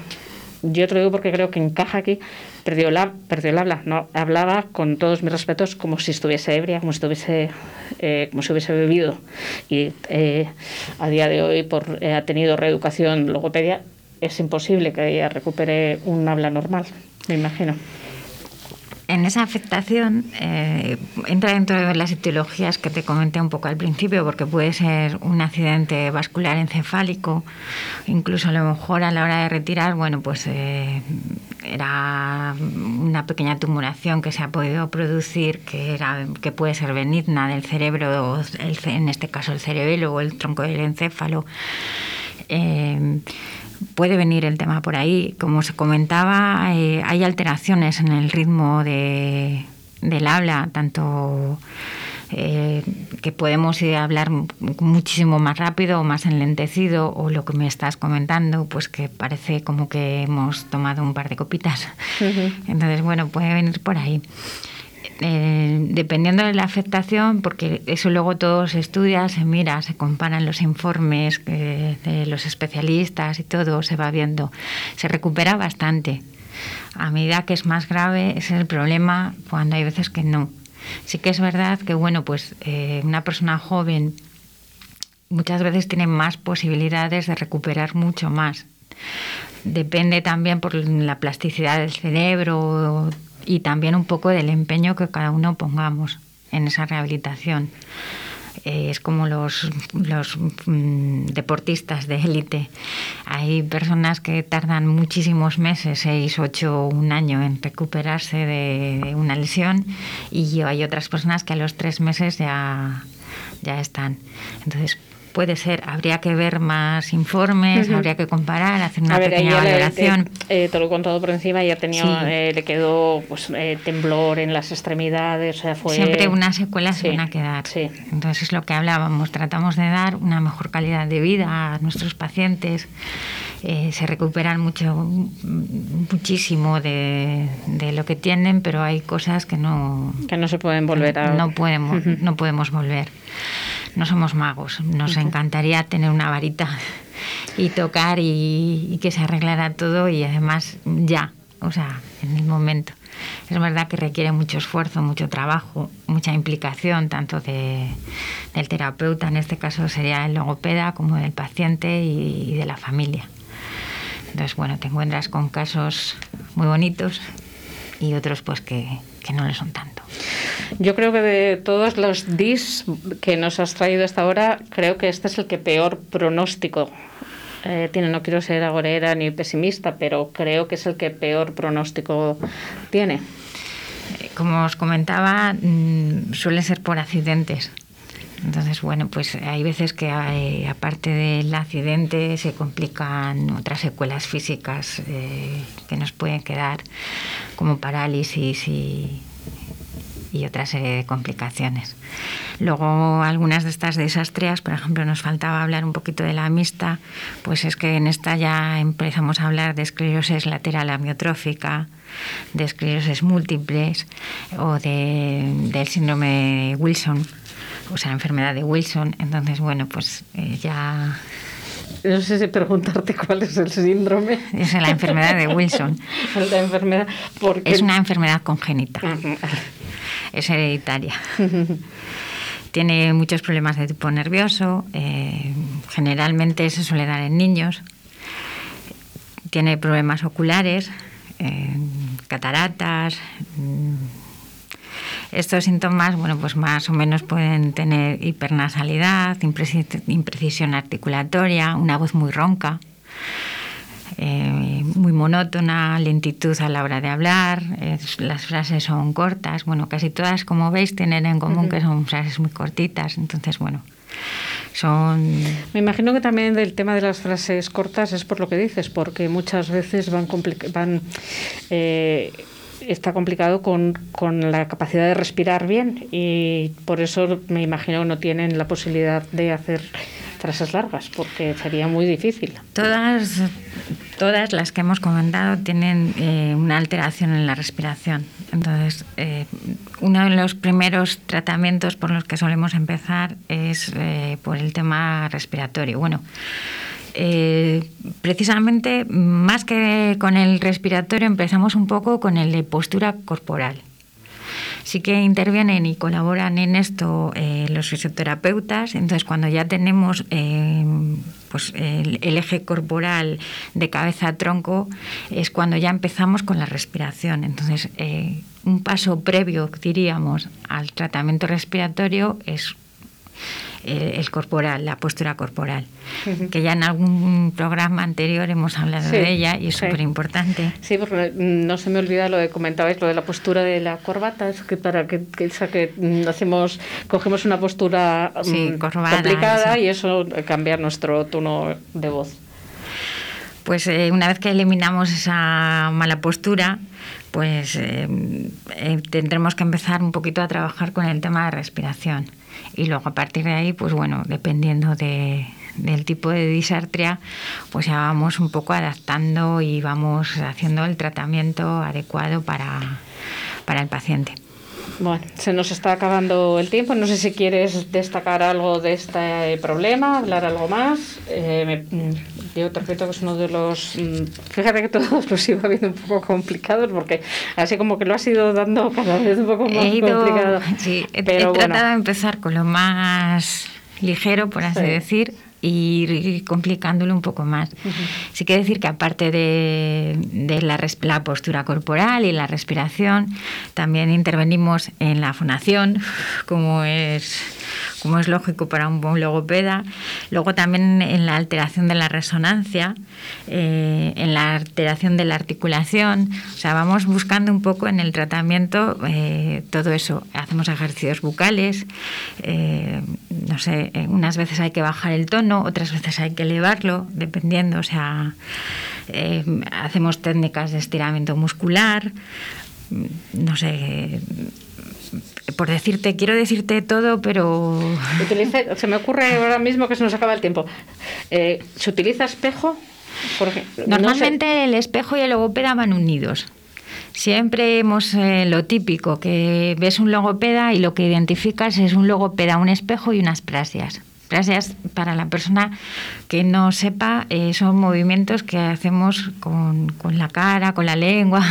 yo 0.72 0.88
te 0.88 0.94
lo 0.94 1.00
digo 1.02 1.12
porque 1.12 1.32
creo 1.32 1.52
que 1.52 1.60
encaja 1.60 2.00
aquí, 2.00 2.20
perdió, 2.64 2.92
la, 2.92 3.14
perdió 3.28 3.52
el 3.52 3.58
habla. 3.58 3.82
No, 3.86 4.08
hablaba 4.14 4.66
con 4.72 4.98
todos 4.98 5.24
mis 5.24 5.32
respetos 5.32 5.76
como 5.76 6.00
si 6.00 6.12
estuviese 6.12 6.56
ebria, 6.56 6.80
como 6.80 6.92
si 6.92 6.98
estuviese, 6.98 7.50
eh, 8.00 8.28
como 8.32 8.42
si 8.44 8.52
hubiese 8.52 8.74
bebido. 8.74 9.18
Y 9.70 9.92
eh, 10.10 10.48
a 11.00 11.10
día 11.10 11.28
de 11.28 11.42
hoy 11.42 11.64
por, 11.64 12.04
ha 12.04 12.22
tenido 12.24 12.58
reeducación 12.58 13.32
logopedia. 13.32 13.82
Es 14.22 14.40
imposible 14.40 14.94
que 14.94 15.08
ella 15.08 15.30
recupere 15.30 16.00
un 16.06 16.28
habla 16.28 16.50
normal, 16.50 16.86
me 17.28 17.36
imagino 17.36 17.76
en 19.08 19.26
esa 19.26 19.44
afectación 19.44 20.26
eh, 20.40 20.98
entra 21.28 21.54
dentro 21.54 21.80
de 21.80 21.96
las 21.96 22.12
etiologías 22.12 22.78
que 22.78 22.90
te 22.90 23.04
comenté 23.04 23.40
un 23.40 23.50
poco 23.50 23.68
al 23.68 23.78
principio, 23.78 24.24
porque 24.24 24.46
puede 24.46 24.74
ser 24.74 25.18
un 25.22 25.42
accidente 25.42 26.10
vascular 26.12 26.58
encefálico, 26.58 27.44
incluso 28.08 28.50
a 28.50 28.52
lo 28.52 28.64
mejor 28.64 29.04
a 29.04 29.12
la 29.12 29.24
hora 29.24 29.44
de 29.44 29.50
retirar, 29.50 29.96
bueno, 29.96 30.22
pues 30.22 30.48
eh, 30.48 31.02
era 31.64 32.56
una 32.60 33.26
pequeña 33.26 33.58
tumoración 33.58 34.22
que 34.22 34.32
se 34.32 34.44
ha 34.44 34.50
podido 34.50 34.90
producir, 34.90 35.60
que, 35.60 35.94
era, 35.94 36.26
que 36.42 36.52
puede 36.52 36.74
ser 36.74 36.94
benigna 36.94 37.48
del 37.48 37.64
cerebro, 37.64 38.42
en 38.86 39.10
este 39.10 39.28
caso 39.28 39.52
el 39.52 39.60
cerebelo 39.60 40.14
o 40.14 40.20
el 40.20 40.38
tronco 40.38 40.64
del 40.64 40.80
encéfalo. 40.80 41.46
Eh, 42.50 43.20
puede 43.96 44.18
venir 44.18 44.46
el 44.46 44.58
tema 44.58 44.82
por 44.82 44.96
ahí. 44.96 45.36
Como 45.40 45.62
se 45.62 45.74
comentaba, 45.74 46.74
eh, 46.74 47.02
hay 47.06 47.24
alteraciones 47.24 48.00
en 48.00 48.10
el 48.10 48.30
ritmo 48.30 48.84
de, 48.84 49.66
del 50.02 50.28
habla, 50.28 50.70
tanto 50.72 51.60
eh, 52.32 52.84
que 53.22 53.32
podemos 53.32 53.82
hablar 53.82 54.30
muchísimo 54.80 55.40
más 55.40 55.58
rápido 55.58 56.02
o 56.02 56.04
más 56.04 56.26
enlentecido, 56.26 57.14
o 57.14 57.30
lo 57.30 57.46
que 57.46 57.58
me 57.58 57.68
estás 57.68 57.98
comentando, 57.98 58.66
pues 58.66 58.90
que 58.90 59.10
parece 59.10 59.64
como 59.64 59.90
que 59.90 60.24
hemos 60.24 60.66
tomado 60.66 61.04
un 61.04 61.14
par 61.14 61.30
de 61.30 61.36
copitas. 61.36 61.88
Entonces, 62.68 63.02
bueno, 63.02 63.28
puede 63.28 63.54
venir 63.54 63.80
por 63.82 63.98
ahí. 63.98 64.22
Eh, 65.22 65.78
dependiendo 65.92 66.44
de 66.44 66.54
la 66.54 66.64
afectación, 66.64 67.42
porque 67.42 67.82
eso 67.86 68.10
luego 68.10 68.36
todo 68.36 68.68
se 68.68 68.80
estudia, 68.80 69.30
se 69.30 69.46
mira, 69.46 69.82
se 69.82 69.96
comparan 69.96 70.46
los 70.46 70.62
informes 70.62 71.44
de 71.46 72.26
los 72.28 72.46
especialistas 72.46 73.40
y 73.40 73.44
todo, 73.44 73.82
se 73.82 73.96
va 73.96 74.12
viendo. 74.12 74.52
Se 74.98 75.08
recupera 75.08 75.56
bastante. 75.56 76.22
A 76.96 77.12
medida 77.12 77.44
que 77.44 77.54
es 77.54 77.66
más 77.66 77.88
grave, 77.88 78.38
es 78.38 78.52
el 78.52 78.66
problema 78.66 79.36
cuando 79.50 79.76
hay 79.76 79.84
veces 79.84 80.10
que 80.10 80.24
no. 80.24 80.50
Sí 81.06 81.18
que 81.18 81.30
es 81.30 81.40
verdad 81.40 81.80
que, 81.80 81.94
bueno, 81.94 82.24
pues 82.24 82.56
eh, 82.62 83.02
una 83.04 83.24
persona 83.24 83.58
joven 83.58 84.16
muchas 85.30 85.64
veces 85.64 85.88
tiene 85.88 86.08
más 86.08 86.38
posibilidades 86.38 87.28
de 87.28 87.36
recuperar 87.36 87.96
mucho 87.96 88.30
más. 88.30 88.66
Depende 89.64 90.22
también 90.22 90.60
por 90.60 90.76
la 90.76 91.20
plasticidad 91.20 91.80
del 91.80 91.92
cerebro, 91.92 93.10
y 93.46 93.60
también 93.62 93.96
un 93.96 94.06
poco 94.06 94.30
del 94.30 94.50
empeño 94.50 94.96
que 94.96 95.08
cada 95.08 95.32
uno 95.32 95.56
pongamos 95.56 96.20
en 96.52 96.68
esa 96.68 96.86
rehabilitación. 96.86 97.70
Eh, 98.64 98.90
es 98.90 99.00
como 99.00 99.28
los, 99.28 99.70
los 99.94 100.38
mm, 100.66 101.28
deportistas 101.28 102.08
de 102.08 102.16
élite. 102.16 102.70
Hay 103.26 103.64
personas 103.64 104.22
que 104.22 104.44
tardan 104.44 104.88
muchísimos 104.88 105.60
meses, 105.60 106.00
seis, 106.00 106.40
ocho, 106.40 106.88
un 106.88 107.12
año 107.12 107.44
en 107.44 107.62
recuperarse 107.62 108.38
de, 108.38 109.14
una 109.16 109.36
lesión 109.36 109.86
y 110.32 110.62
hay 110.62 110.84
otras 110.84 111.10
personas 111.10 111.44
que 111.44 111.54
a 111.54 111.58
los 111.58 111.76
tres 111.76 112.00
meses 112.00 112.38
ya, 112.38 113.04
ya 113.62 113.80
están. 113.80 114.18
Entonces, 114.64 114.98
puede 115.36 115.58
ser, 115.58 115.84
habría 115.86 116.20
que 116.20 116.34
ver 116.34 116.62
más 116.62 117.12
informes, 117.12 117.92
habría 117.92 118.16
que 118.16 118.26
comparar, 118.26 118.82
hacer 118.82 119.04
una 119.04 119.20
pequeña 119.20 119.56
valoración. 119.56 120.30
Eh, 120.48 120.70
te 120.72 120.80
lo 120.80 120.86
he 120.86 120.90
contado 120.90 121.20
por 121.20 121.30
encima, 121.30 121.62
ya 121.62 121.76
tenía, 121.76 122.24
eh, 122.26 122.54
le 122.56 122.64
quedó 122.64 123.22
pues, 123.28 123.52
eh, 123.54 123.78
temblor 123.84 124.40
en 124.40 124.54
las 124.54 124.72
extremidades, 124.72 125.58
o 125.58 125.62
sea, 125.64 125.76
fue... 125.76 125.96
Siempre 125.96 126.30
unas 126.30 126.56
secuelas 126.56 126.98
se 126.98 127.10
van 127.10 127.20
a 127.20 127.30
quedar. 127.30 127.66
Entonces 127.76 128.44
es 128.44 128.54
lo 128.54 128.62
que 128.62 128.74
hablábamos, 128.74 129.30
tratamos 129.32 129.76
de 129.76 129.90
dar 129.90 130.16
una 130.16 130.40
mejor 130.40 130.72
calidad 130.72 131.06
de 131.06 131.20
vida 131.20 131.74
a 131.74 131.80
nuestros 131.80 132.16
pacientes. 132.16 132.88
se 133.62 134.06
recuperan 134.08 134.62
mucho, 134.62 134.96
muchísimo 135.44 136.80
de, 136.80 137.50
de, 137.68 137.92
lo 137.92 138.06
que 138.06 138.16
tienen, 138.16 138.62
pero 138.62 138.82
hay 138.82 139.02
cosas 139.02 139.46
que 139.46 139.58
no... 139.58 140.14
Que 140.30 140.38
no 140.38 140.48
se 140.48 140.60
pueden 140.60 140.86
volver 140.86 141.20
a... 141.20 141.34
No 141.34 141.52
podemos, 141.52 142.06
no 142.06 142.38
podemos 142.38 142.72
volver 142.72 143.10
no 143.96 144.06
somos 144.06 144.34
magos. 144.34 144.82
Nos 144.82 145.18
encantaría 145.18 145.84
tener 145.84 146.10
una 146.10 146.30
varita 146.30 146.70
y 147.58 147.70
tocar 147.70 148.20
y, 148.20 149.00
que 149.02 149.12
se 149.12 149.22
arreglara 149.22 149.74
todo 149.74 150.10
y 150.10 150.24
además 150.24 150.78
ya, 150.86 151.34
o 151.60 151.72
sea, 151.72 152.02
en 152.22 152.38
el 152.38 152.46
momento. 152.46 152.94
Es 153.50 153.58
verdad 153.58 153.88
que 153.88 153.96
requiere 153.96 154.32
mucho 154.34 154.58
esfuerzo, 154.58 155.02
mucho 155.02 155.30
trabajo, 155.30 155.90
mucha 156.08 156.34
implicación, 156.34 157.08
tanto 157.08 157.40
de, 157.40 157.88
del 158.54 158.68
terapeuta, 158.68 159.30
en 159.30 159.38
este 159.38 159.58
caso 159.58 159.88
sería 159.88 160.26
el 160.26 160.34
logopeda, 160.34 160.94
como 160.94 161.16
del 161.16 161.32
paciente 161.32 162.04
y, 162.04 162.52
y 162.52 162.56
de 162.56 162.66
la 162.66 162.76
familia. 162.76 163.30
Entonces, 164.32 164.58
bueno, 164.58 164.78
te 164.78 164.88
encuentras 164.88 165.30
con 165.30 165.48
casos 165.48 166.18
muy 166.56 166.68
bonitos 166.68 167.22
y 168.02 168.16
otros 168.16 168.42
pues 168.42 168.60
que, 168.60 169.00
que 169.24 169.32
no 169.32 169.46
lo 169.46 169.54
son 169.54 169.72
tanto. 169.72 169.95
Yo 170.80 170.96
creo 170.96 171.12
que 171.12 171.22
de 171.22 171.58
todos 171.58 171.98
los 171.98 172.38
DIS 172.38 172.86
que 173.22 173.38
nos 173.38 173.60
has 173.60 173.76
traído 173.76 174.04
hasta 174.04 174.22
ahora, 174.22 174.60
creo 174.70 174.98
que 174.98 175.10
este 175.10 175.28
es 175.28 175.38
el 175.38 175.48
que 175.48 175.58
peor 175.58 175.98
pronóstico 175.98 176.90
eh, 177.64 177.90
tiene. 177.92 178.10
No 178.10 178.22
quiero 178.22 178.42
ser 178.42 178.64
agorera 178.64 179.16
ni 179.16 179.32
pesimista, 179.32 179.96
pero 179.98 180.32
creo 180.32 180.68
que 180.68 180.76
es 180.76 180.86
el 180.86 180.96
que 180.98 181.10
peor 181.10 181.54
pronóstico 181.54 182.38
tiene. 182.90 183.22
Como 184.36 184.66
os 184.66 184.76
comentaba, 184.76 185.54
mm, 185.54 186.34
suele 186.34 186.62
ser 186.62 186.82
por 186.82 187.00
accidentes. 187.00 187.72
Entonces, 188.44 188.82
bueno, 188.82 189.08
pues 189.08 189.36
hay 189.36 189.64
veces 189.64 189.94
que 189.94 190.12
aparte 190.70 191.10
del 191.10 191.54
accidente 191.56 192.38
se 192.38 192.54
complican 192.54 193.50
otras 193.52 193.80
secuelas 193.80 194.28
físicas 194.28 195.02
eh, 195.08 195.64
que 195.88 195.98
nos 195.98 196.12
pueden 196.12 196.42
quedar, 196.42 196.82
como 197.56 197.78
parálisis 197.78 198.68
y, 198.68 199.22
y 200.36 200.46
otra 200.46 200.66
serie 200.66 200.98
de 200.98 201.06
complicaciones. 201.06 201.96
Luego, 202.60 203.24
algunas 203.24 203.64
de 203.64 203.70
estas 203.70 203.96
desastrias, 203.96 204.62
por 204.62 204.74
ejemplo, 204.74 205.06
nos 205.06 205.22
faltaba 205.22 205.64
hablar 205.64 205.86
un 205.86 205.94
poquito 205.94 206.24
de 206.24 206.34
la 206.34 206.50
mixta, 206.50 207.00
pues 207.44 207.66
es 207.66 207.76
que 207.76 207.96
en 207.96 208.08
esta 208.08 208.36
ya 208.36 208.80
empezamos 208.80 209.40
a 209.40 209.48
hablar 209.48 209.76
de 209.76 209.84
esclerosis 209.84 210.46
lateral 210.46 210.90
amiotrófica, 210.90 211.88
de 212.54 212.64
esclerosis 212.64 213.24
múltiples 213.24 214.08
o 214.58 214.80
de, 214.80 215.44
del 215.72 215.88
síndrome 215.88 216.72
de 216.72 216.76
Wilson 216.78 217.26
o 217.92 217.98
sea, 217.98 218.12
enfermedad 218.12 218.54
de 218.54 218.64
Wilson. 218.64 219.16
Entonces, 219.20 219.60
bueno, 219.60 219.88
pues 219.88 220.24
eh, 220.34 220.58
ya... 220.62 221.20
No 222.04 222.22
sé 222.22 222.40
si 222.40 222.48
preguntarte 222.48 223.16
cuál 223.16 223.44
es 223.44 223.58
el 223.58 223.72
síndrome. 223.72 224.40
Es 224.54 224.74
la 224.74 224.90
enfermedad 224.90 225.36
de 225.36 225.48
Wilson. 225.48 226.00
la 226.52 226.60
enfermedad, 226.60 227.08
porque... 227.40 227.72
Es 227.72 227.82
una 227.82 227.98
enfermedad 227.98 228.42
congénita. 228.42 229.02
Es 230.36 230.50
hereditaria. 230.50 231.14
Tiene 232.72 233.14
muchos 233.14 233.42
problemas 233.42 233.78
de 233.78 233.88
tipo 233.88 234.12
nervioso. 234.12 234.86
Eh, 234.94 235.54
generalmente 235.90 236.70
se 236.70 236.84
suele 236.84 237.06
dar 237.06 237.22
en 237.22 237.38
niños. 237.38 237.82
Tiene 239.50 239.78
problemas 239.78 240.24
oculares, 240.24 240.92
eh, 241.40 241.78
cataratas 242.28 243.18
estos 245.32 245.66
síntomas, 245.66 246.16
bueno, 246.16 246.38
pues 246.38 246.56
más 246.56 246.90
o 246.90 246.94
menos 246.94 247.24
pueden 247.24 247.74
tener 247.74 248.24
hipernasalidad, 248.24 249.38
imprecisión 249.42 250.74
articulatoria, 250.74 251.76
una 251.76 251.98
voz 251.98 252.14
muy 252.14 252.32
ronca. 252.32 252.80
Eh, 254.18 254.84
muy 254.96 255.12
monótona, 255.12 256.00
lentitud 256.00 256.56
a 256.62 256.70
la 256.70 256.84
hora 256.84 257.02
de 257.02 257.10
hablar, 257.10 257.64
las 258.20 258.46
frases 258.46 258.84
son 258.84 259.14
cortas, 259.14 259.66
bueno, 259.66 259.90
casi 259.90 260.10
todas, 260.10 260.46
como 260.46 260.72
veis, 260.72 260.96
tienen 260.96 261.26
en 261.26 261.40
común 261.40 261.70
que 261.70 261.82
son 261.82 262.06
frases 262.06 262.40
muy 262.40 262.52
cortitas, 262.52 263.18
entonces, 263.18 263.60
bueno, 263.60 263.82
son... 264.74 265.44
Me 265.74 265.80
imagino 265.80 266.14
que 266.14 266.22
también 266.22 266.54
del 266.54 266.74
tema 266.74 266.96
de 266.96 267.02
las 267.02 267.20
frases 267.20 267.70
cortas 267.70 268.14
es 268.14 268.26
por 268.26 268.40
lo 268.40 268.48
que 268.48 268.58
dices, 268.58 268.90
porque 268.90 269.28
muchas 269.30 269.70
veces 269.70 270.10
van, 270.10 270.28
van 270.74 271.02
eh, 271.70 272.32
está 272.82 273.14
complicado 273.14 273.62
con, 273.62 273.98
con, 274.12 274.52
la 274.52 274.68
capacidad 274.68 275.06
de 275.08 275.14
respirar 275.14 275.68
bien 275.68 276.08
y 276.12 276.72
por 276.86 277.02
eso 277.02 277.40
me 277.48 277.62
imagino 277.62 278.02
que 278.02 278.06
no 278.06 278.18
tienen 278.18 278.58
la 278.58 278.68
posibilidad 278.68 279.24
de 279.32 279.52
hacer 279.52 279.82
frases 280.36 280.74
largas 280.74 281.10
porque 281.16 281.54
sería 281.56 281.88
muy 281.88 282.06
difícil. 282.06 282.54
Todas, 282.74 283.42
todas 284.18 284.52
las 284.54 284.72
que 284.72 284.82
hemos 284.82 285.00
comentado 285.00 285.58
tienen 285.58 286.14
eh, 286.18 286.54
una 286.56 286.78
alteración 286.78 287.34
en 287.34 287.46
la 287.48 287.56
respiración. 287.56 288.26
Entonces, 288.52 289.06
eh, 289.18 289.46
uno 290.02 290.24
de 290.24 290.36
los 290.36 290.56
primeros 290.56 291.20
tratamientos 291.26 291.96
por 291.96 292.12
los 292.12 292.24
que 292.24 292.38
solemos 292.38 292.74
empezar 292.74 293.36
es 293.50 293.92
eh, 293.96 294.38
por 294.44 294.58
el 294.58 294.74
tema 294.74 295.28
respiratorio. 295.30 296.00
Bueno, 296.00 296.22
precisamente 298.22 299.06
más 299.06 299.64
que 299.64 300.18
con 300.20 300.36
el 300.36 300.60
respiratorio 300.60 301.28
empezamos 301.28 301.76
un 301.76 301.88
poco 301.88 302.20
con 302.20 302.38
el 302.38 302.52
de 302.52 302.64
postura 302.64 303.16
corporal. 303.26 303.82
Sí 304.86 305.02
que 305.02 305.20
intervienen 305.22 305.86
y 305.86 305.96
colaboran 305.96 306.58
en 306.58 306.78
esto 306.78 307.34
eh, 307.36 307.66
los 307.70 307.90
fisioterapeutas, 307.90 308.96
entonces 308.96 309.26
cuando 309.26 309.50
ya 309.50 309.66
tenemos 309.68 310.24
eh, 310.30 310.86
pues 311.50 311.74
el, 311.76 312.20
eje 312.22 312.64
corporal 312.64 313.40
de 313.74 313.90
cabeza 313.90 314.30
a 314.30 314.38
tronco 314.38 314.88
es 315.30 315.50
cuando 315.50 315.76
ya 315.76 315.90
empezamos 315.90 316.44
con 316.44 316.60
la 316.60 316.66
respiración. 316.66 317.44
Entonces, 317.44 317.90
un 318.64 318.84
paso 318.84 319.22
previo, 319.22 319.70
diríamos, 319.82 320.50
al 320.70 320.92
tratamiento 320.92 321.48
respiratorio 321.48 322.38
es 322.46 322.76
el, 323.86 324.30
corporal, 324.30 324.86
la 324.86 324.98
postura 324.98 325.36
corporal, 325.36 325.86
que 326.52 326.62
ya 326.62 326.74
en 326.74 326.84
algún 326.84 327.54
programa 327.56 328.04
anterior 328.04 328.50
hemos 328.50 328.78
hablado 328.78 329.10
de 329.10 329.30
ella 329.30 329.58
y 329.58 329.68
es 329.68 329.78
súper 329.78 330.02
importante. 330.02 330.74
Sí, 330.82 330.98
porque 330.98 331.32
no 331.36 331.78
se 331.78 331.90
me 331.90 332.00
olvida 332.00 332.30
lo 332.30 332.38
que 332.38 332.50
comentabais, 332.50 333.00
lo 333.00 333.08
de 333.08 333.14
la 333.14 333.24
postura 333.24 333.64
de 333.64 333.80
la 333.80 333.98
corbata, 333.98 334.50
es 334.50 334.62
que 334.62 334.78
para 334.78 335.08
que, 335.08 335.24
que, 335.26 335.50
que 335.50 335.94
mm, 335.96 336.28
hacemos, 336.28 336.80
cogemos 337.08 337.46
una 337.46 337.60
postura 337.60 338.34
mm, 338.46 338.78
complicada 338.78 339.78
y 339.78 339.88
eso 339.88 340.26
cambiar 340.46 340.80
nuestro 340.80 341.26
tono 341.26 341.76
de 341.94 342.10
voz. 342.10 342.38
Pues 343.64 343.88
eh, 343.88 344.12
una 344.12 344.28
vez 344.28 344.38
que 344.38 344.52
eliminamos 344.52 345.12
esa 345.12 345.90
mala 345.92 346.22
postura, 346.22 346.78
pues 347.36 347.76
eh, 347.76 348.08
eh, 348.78 349.02
tendremos 349.10 349.56
que 349.56 349.64
empezar 349.64 350.02
un 350.02 350.14
poquito 350.14 350.42
a 350.42 350.48
trabajar 350.48 350.94
con 350.94 351.04
el 351.04 351.20
tema 351.20 351.44
de 351.44 351.52
respiración 351.52 352.32
y 352.78 352.86
luego 352.86 353.10
a 353.10 353.14
partir 353.14 353.44
de 353.44 353.52
ahí, 353.52 353.74
pues 353.74 353.92
bueno, 353.92 354.24
dependiendo 354.26 354.96
de, 354.96 355.46
del 355.76 356.06
tipo 356.06 356.30
de 356.30 356.48
disartria, 356.48 357.20
pues 357.74 357.88
ya 357.88 357.98
vamos 357.98 358.40
un 358.40 358.52
poco 358.52 358.72
adaptando 358.72 359.60
y 359.60 359.82
vamos 359.82 360.38
haciendo 360.38 360.86
el 360.86 360.96
tratamiento 360.96 361.84
adecuado 361.84 362.42
para, 362.42 363.00
para 363.66 363.82
el 363.82 363.90
paciente. 363.90 364.34
Bueno, 365.00 365.26
se 365.36 365.54
nos 365.54 365.72
está 365.72 365.92
acabando 365.92 366.60
el 366.60 366.70
tiempo. 366.70 366.96
No 366.96 367.08
sé 367.08 367.18
si 367.18 367.34
quieres 367.34 367.92
destacar 367.92 368.42
algo 368.44 368.80
de 368.80 368.94
este 368.94 369.58
problema, 369.62 370.20
hablar 370.20 370.46
algo 370.46 370.68
más. 370.68 371.20
Eh, 371.30 371.86
mm, 371.90 372.60
yo 372.60 372.72
te 372.72 372.80
repito 372.80 373.06
que 373.06 373.12
es 373.12 373.22
uno 373.22 373.36
de 373.36 373.50
los. 373.50 373.96
Mm, 373.96 374.26
fíjate 374.50 374.82
que 374.82 374.90
todos 374.90 375.30
los 375.32 375.50
iba 375.50 375.68
viendo 375.68 375.88
un 375.88 375.94
poco 375.94 376.22
complicados 376.22 376.92
porque 376.92 377.22
así 377.56 377.78
como 377.78 377.98
que 377.98 378.06
lo 378.06 378.16
has 378.16 378.26
ido 378.28 378.54
dando 378.54 378.92
cada 378.92 379.18
vez 379.18 379.38
un 379.38 379.46
poco 379.46 379.68
más 379.68 379.86
complicado. 379.86 380.62
Sí, 380.78 381.06
he, 381.14 381.24
tratado 381.24 381.88
de 381.88 381.94
empezar 381.94 382.40
con 382.40 382.54
lo 382.54 382.64
más 382.64 383.68
ligero, 384.02 384.50
por 384.50 384.64
así 384.64 384.82
decir, 384.82 385.34
ir 385.68 386.44
complicándolo 386.46 387.14
un 387.14 387.22
poco 387.22 387.46
más. 387.46 387.70
Sí 388.34 388.46
que 388.46 388.58
decir 388.58 388.80
que 388.80 388.88
aparte 388.88 389.32
de, 389.32 390.18
de 390.32 390.62
la, 390.62 390.80
la, 391.02 391.24
postura 391.24 391.64
corporal 391.66 392.26
y 392.26 392.32
la 392.32 392.48
respiración, 392.48 393.28
también 393.74 394.12
intervenimos 394.12 394.92
en 395.00 395.22
la 395.22 395.34
fonación, 395.34 396.00
como 396.46 396.84
es 396.84 397.42
como 398.06 398.20
es 398.20 398.28
lógico 398.28 398.70
para 398.70 398.88
un 398.88 399.02
buen 399.02 399.20
logopeda. 399.20 399.84
Luego 400.30 400.54
también 400.54 401.02
en 401.02 401.26
la 401.26 401.38
alteración 401.38 401.88
de 401.88 401.96
la 401.96 402.08
resonancia, 402.08 402.94
eh, 403.48 404.14
en 404.16 404.36
la 404.36 404.58
alteración 404.58 405.18
de 405.18 405.26
la 405.26 405.34
articulación. 405.34 406.30
O 406.54 406.58
sea, 406.58 406.76
vamos 406.76 407.08
buscando 407.08 407.52
un 407.52 407.64
poco 407.64 407.88
en 407.88 408.00
el 408.00 408.12
tratamiento 408.12 409.00
eh, 409.08 409.64
todo 409.72 409.92
eso. 409.92 410.22
Hacemos 410.34 410.68
ejercicios 410.68 411.22
bucales, 411.22 411.88
eh, 412.44 413.02
no 413.48 413.58
sé, 413.58 413.92
unas 414.08 414.38
veces 414.38 414.60
hay 414.60 414.70
que 414.70 414.84
bajar 414.84 415.12
el 415.14 415.26
tono, 415.26 415.55
otras 415.64 415.92
veces 415.92 416.20
hay 416.20 416.32
que 416.32 416.44
elevarlo, 416.44 417.08
dependiendo. 417.10 417.80
O 417.80 417.84
sea, 417.84 418.34
hacemos 419.72 420.22
técnicas 420.22 420.72
de 420.72 420.80
estiramiento 420.80 421.36
muscular, 421.36 422.12
no 423.34 423.56
sé 423.56 424.22
por 425.56 425.70
decirte, 425.70 426.16
quiero 426.16 426.36
decirte 426.36 426.82
todo, 426.82 427.22
pero... 427.22 427.80
se 428.76 428.88
me 428.88 428.96
ocurre 428.96 429.36
ahora 429.36 429.60
mismo 429.60 429.88
que 429.88 429.96
se 429.96 430.04
nos 430.04 430.14
acaba 430.14 430.34
el 430.34 430.42
tiempo. 430.42 430.66
Eh, 431.32 431.64
¿Se 431.76 431.90
utiliza 431.90 432.26
espejo? 432.26 432.76
Normalmente 433.88 434.66
el 434.66 434.74
espejo 434.74 435.16
y 435.16 435.22
el 435.22 435.30
logopeda 435.30 435.74
van 435.74 435.94
unidos. 435.94 436.48
Siempre 437.14 437.80
hemos 437.80 438.14
eh, 438.14 438.46
lo 438.46 438.66
típico, 438.66 439.20
que 439.20 439.76
ves 439.80 440.00
un 440.00 440.12
logopeda 440.12 440.74
y 440.74 440.80
lo 440.80 440.94
que 440.94 441.08
identificas 441.08 441.78
es 441.78 441.94
un 441.94 442.08
logopeda, 442.08 442.58
un 442.58 442.68
espejo 442.68 443.14
y 443.14 443.20
unas 443.20 443.42
prasias. 443.42 444.02
Prasias, 444.36 444.76
para 444.94 445.16
la 445.16 445.28
persona 445.28 445.72
que 446.28 446.44
no 446.44 446.74
sepa, 446.74 447.26
eh, 447.30 447.54
son 447.54 447.78
movimientos 447.78 448.44
que 448.44 448.58
hacemos 448.58 449.32
con, 449.40 449.94
la 450.12 450.28
cara, 450.28 450.74
con 450.74 450.86
la 450.86 450.98
lengua, 450.98 451.42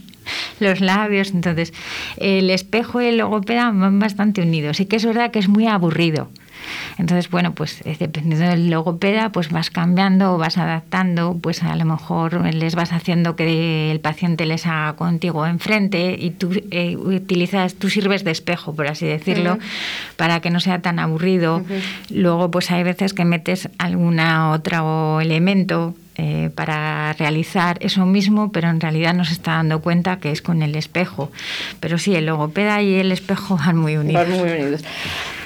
los 0.58 0.80
labios. 0.80 1.30
Entonces, 1.30 1.72
el 2.16 2.50
espejo 2.50 3.00
y 3.00 3.06
el 3.06 3.18
logopeda 3.18 3.70
van 3.70 4.00
bastante 4.00 4.42
unidos. 4.42 4.80
Y 4.80 4.86
que 4.86 4.96
es 4.96 5.06
verdad 5.06 5.30
que 5.30 5.38
es 5.38 5.48
muy 5.48 5.68
aburrido. 5.68 6.28
Entonces, 6.98 7.30
bueno, 7.30 7.52
pues 7.52 7.80
eh, 7.84 7.96
dependiendo 7.98 8.46
del 8.46 8.70
logopeda, 8.70 9.30
pues 9.30 9.50
vas 9.50 9.70
cambiando 9.70 10.34
o 10.34 10.38
vas 10.38 10.58
adaptando, 10.58 11.36
pues 11.40 11.62
a 11.62 11.74
lo 11.76 11.84
mejor 11.84 12.54
les 12.54 12.74
vas 12.74 12.92
haciendo 12.92 13.36
que 13.36 13.90
el 13.90 14.00
paciente 14.00 14.46
les 14.46 14.66
haga 14.66 14.94
contigo 14.94 15.46
enfrente 15.46 16.16
y 16.18 16.30
tú 16.30 16.52
eh, 16.70 16.96
utilizas, 16.96 17.74
tú 17.74 17.90
sirves 17.90 18.24
de 18.24 18.30
espejo, 18.30 18.74
por 18.74 18.86
así 18.86 19.06
decirlo, 19.06 19.58
para 20.16 20.40
que 20.40 20.50
no 20.50 20.60
sea 20.60 20.80
tan 20.82 20.98
aburrido. 20.98 21.62
Luego, 22.10 22.50
pues 22.50 22.70
hay 22.70 22.82
veces 22.82 23.14
que 23.14 23.24
metes 23.24 23.68
alguna 23.78 24.50
otro 24.50 25.20
elemento 25.20 25.94
eh, 26.16 26.50
para 26.54 27.12
realizar 27.14 27.76
eso 27.80 28.06
mismo, 28.06 28.52
pero 28.52 28.68
en 28.68 28.80
realidad 28.80 29.14
no 29.14 29.24
se 29.24 29.32
está 29.32 29.54
dando 29.54 29.80
cuenta 29.80 30.20
que 30.20 30.30
es 30.30 30.42
con 30.42 30.62
el 30.62 30.76
espejo. 30.76 31.32
Pero 31.80 31.98
sí, 31.98 32.14
el 32.14 32.26
logopeda 32.26 32.80
y 32.82 32.94
el 32.94 33.10
espejo 33.10 33.56
van 33.56 33.76
muy 33.76 33.96
unidos. 33.96 34.28
Van 34.28 34.38
muy 34.38 34.48
unidos. 34.48 34.82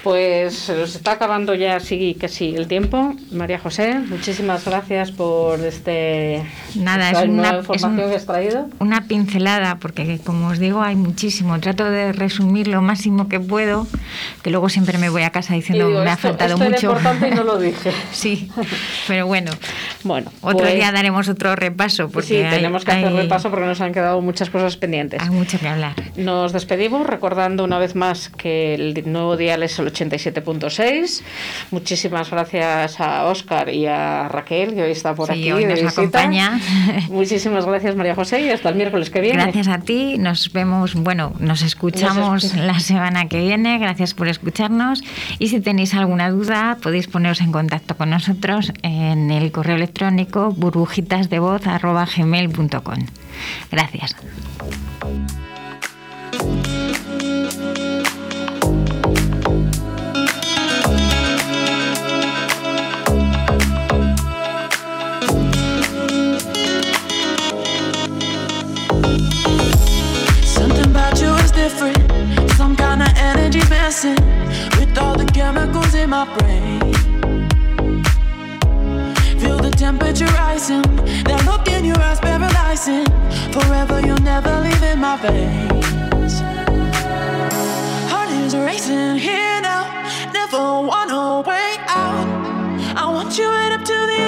Pues 0.09 0.55
se 0.55 0.75
nos 0.75 0.95
está 0.95 1.13
acabando 1.13 1.55
ya 1.55 1.79
sí 1.81 2.17
que 2.19 2.29
sí 2.29 2.55
el 2.57 2.67
tiempo. 2.67 3.15
María 3.31 3.59
José, 3.59 3.99
muchísimas 3.99 4.65
gracias 4.65 5.13
por 5.13 5.61
este 5.61 6.43
Nada, 6.77 7.11
esta 7.11 7.25
es 7.25 7.29
una 7.29 7.57
información 7.59 8.09
que 8.09 8.15
has 8.15 8.25
traído. 8.25 8.71
Una 8.79 9.07
pincelada, 9.07 9.77
porque 9.77 10.19
como 10.25 10.49
os 10.49 10.59
digo, 10.59 10.81
hay 10.81 10.97
muchísimo. 10.97 11.61
Trato 11.61 11.91
de 11.91 12.13
resumir 12.13 12.69
lo 12.69 12.81
máximo 12.81 13.29
que 13.29 13.39
puedo, 13.39 13.87
que 14.43 14.49
luego 14.49 14.71
siempre 14.71 14.97
me 14.97 15.11
voy 15.11 15.25
a 15.25 15.31
casa 15.31 15.53
diciendo 15.53 15.91
me 15.91 16.11
ha 16.11 16.17
faltado 16.17 16.55
esto 16.55 16.65
mucho. 16.65 16.91
Era 16.91 17.01
importante 17.01 17.29
y 17.29 17.31
no 17.33 17.45
lo 17.45 17.59
dije. 17.59 17.93
sí, 18.11 18.51
pero 19.07 19.27
bueno. 19.27 19.51
Bueno, 20.05 20.33
otro 20.41 20.61
pues 20.61 20.75
día 20.75 20.91
daremos 20.91 21.29
otro 21.29 21.55
repaso. 21.55 22.09
Porque 22.09 22.29
sí, 22.29 22.35
tenemos 22.49 22.87
que 22.87 22.93
hacer 22.93 23.13
repaso 23.13 23.51
porque 23.51 23.67
nos 23.67 23.83
han 23.83 23.93
quedado 23.93 24.23
muchas 24.23 24.49
cosas 24.49 24.79
pendientes. 24.79 25.21
Hay 25.21 25.29
mucho 25.29 25.59
que 25.59 25.69
hablar. 25.69 25.93
Nos 26.17 26.55
despedimos 26.55 27.07
recordando 27.07 27.63
una 27.63 27.79
vez 27.79 27.95
más 27.95 28.31
que 28.31 28.75
el 28.75 29.03
nuevo 29.13 29.37
dial 29.37 29.63
es 29.63 29.79
el 29.79 29.98
87.6. 29.99 31.23
Muchísimas 31.71 32.31
gracias 32.31 33.01
a 33.01 33.25
Óscar 33.25 33.69
y 33.69 33.87
a 33.87 34.29
Raquel, 34.29 34.75
que 34.75 34.83
hoy 34.83 34.93
está 34.93 35.15
por 35.15 35.31
aquí. 35.31 35.53
Hoy 35.53 35.65
nos 35.65 35.83
acompaña. 35.85 36.61
Muchísimas 37.11 37.67
gracias, 37.67 37.97
María 37.97 38.15
José, 38.15 38.43
y 38.43 38.51
hasta 38.51 38.69
el 38.69 38.77
miércoles 38.77 39.11
que 39.11 39.21
viene. 39.21 39.43
Gracias 39.43 39.67
a 39.69 39.79
ti. 39.79 40.19
Nos 40.19 40.53
vemos, 40.53 40.95
bueno, 40.95 41.33
nos 41.39 41.63
escuchamos 41.63 42.55
la 42.55 42.79
semana 42.81 43.29
que 43.29 43.41
viene. 43.41 43.79
Gracias 43.79 44.15
por 44.15 44.29
escucharnos. 44.29 45.03
Y 45.39 45.49
si 45.49 45.61
tenéis 45.61 45.95
alguna 45.95 46.31
duda, 46.31 46.79
podéis 46.83 47.07
poneros 47.09 47.41
en 47.41 47.53
contacto 47.53 47.97
con 47.97 48.11
nosotros 48.11 48.73
en 48.83 49.31
el 49.31 49.51
correo 49.53 49.77
electrónico 49.77 50.51
burbujitasdevoz.gmail.com. 50.51 53.07
Gracias. 53.71 54.17
Messing 73.89 74.23
with 74.79 74.99
all 74.99 75.17
the 75.17 75.25
chemicals 75.33 75.95
in 75.95 76.11
my 76.11 76.25
brain. 76.37 76.93
Feel 79.41 79.57
the 79.57 79.71
temperature 79.71 80.27
rising, 80.27 80.83
that 81.25 81.43
look 81.47 81.67
in 81.69 81.85
your 81.87 81.99
eyes 81.99 82.21
paralyzing. 82.21 83.07
Forever, 83.51 84.01
you'll 84.07 84.27
never 84.35 84.61
leave 84.61 84.83
in 84.83 84.99
my 85.01 85.17
veins. 85.17 86.35
Heart 88.11 88.31
is 88.45 88.55
racing 88.55 89.17
here 89.17 89.61
now, 89.63 89.85
never 90.33 90.63
wanna 90.91 91.41
way 91.49 91.71
out. 91.89 92.29
I 92.95 93.05
want 93.15 93.39
you 93.39 93.49
right 93.49 93.73
up 93.73 93.85
to 93.85 93.99
the 94.11 94.28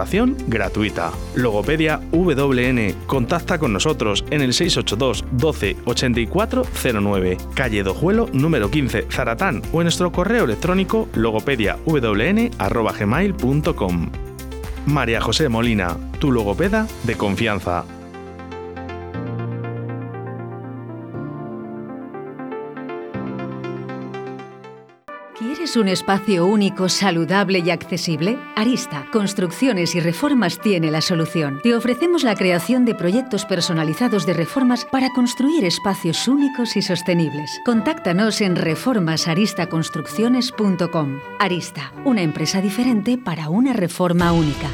gratuita. 0.47 1.11
Logopedia 1.35 1.99
WN. 2.11 2.95
Contacta 3.07 3.57
con 3.57 3.71
nosotros 3.73 4.23
en 4.29 4.41
el 4.41 4.53
682 4.53 5.25
12 5.31 5.77
84 5.85 6.63
09, 7.01 7.37
calle 7.53 7.83
Dojuelo 7.83 8.29
número 8.33 8.71
15, 8.71 9.07
Zaratán 9.11 9.61
o 9.71 9.81
en 9.81 9.85
nuestro 9.85 10.11
correo 10.11 10.45
electrónico 10.45 11.07
logopediawn@gmail.com. 11.13 14.11
María 14.85 15.21
José 15.21 15.49
Molina, 15.49 15.97
tu 16.19 16.31
logopeda 16.31 16.87
de 17.03 17.15
confianza. 17.15 17.83
¿Quieres 25.71 25.85
un 25.85 25.87
espacio 25.87 26.45
único, 26.47 26.89
saludable 26.89 27.59
y 27.59 27.69
accesible? 27.69 28.37
Arista, 28.57 29.05
Construcciones 29.13 29.95
y 29.95 30.01
Reformas 30.01 30.59
tiene 30.59 30.91
la 30.91 30.99
solución. 30.99 31.61
Te 31.63 31.73
ofrecemos 31.75 32.25
la 32.25 32.35
creación 32.35 32.83
de 32.83 32.93
proyectos 32.93 33.45
personalizados 33.45 34.25
de 34.25 34.33
reformas 34.33 34.83
para 34.83 35.11
construir 35.11 35.63
espacios 35.63 36.27
únicos 36.27 36.75
y 36.75 36.81
sostenibles. 36.81 37.61
Contáctanos 37.63 38.41
en 38.41 38.57
reformasaristaconstrucciones.com. 38.57 41.19
Arista, 41.39 41.93
una 42.03 42.21
empresa 42.21 42.59
diferente 42.59 43.17
para 43.17 43.47
una 43.47 43.71
reforma 43.71 44.33
única. 44.33 44.67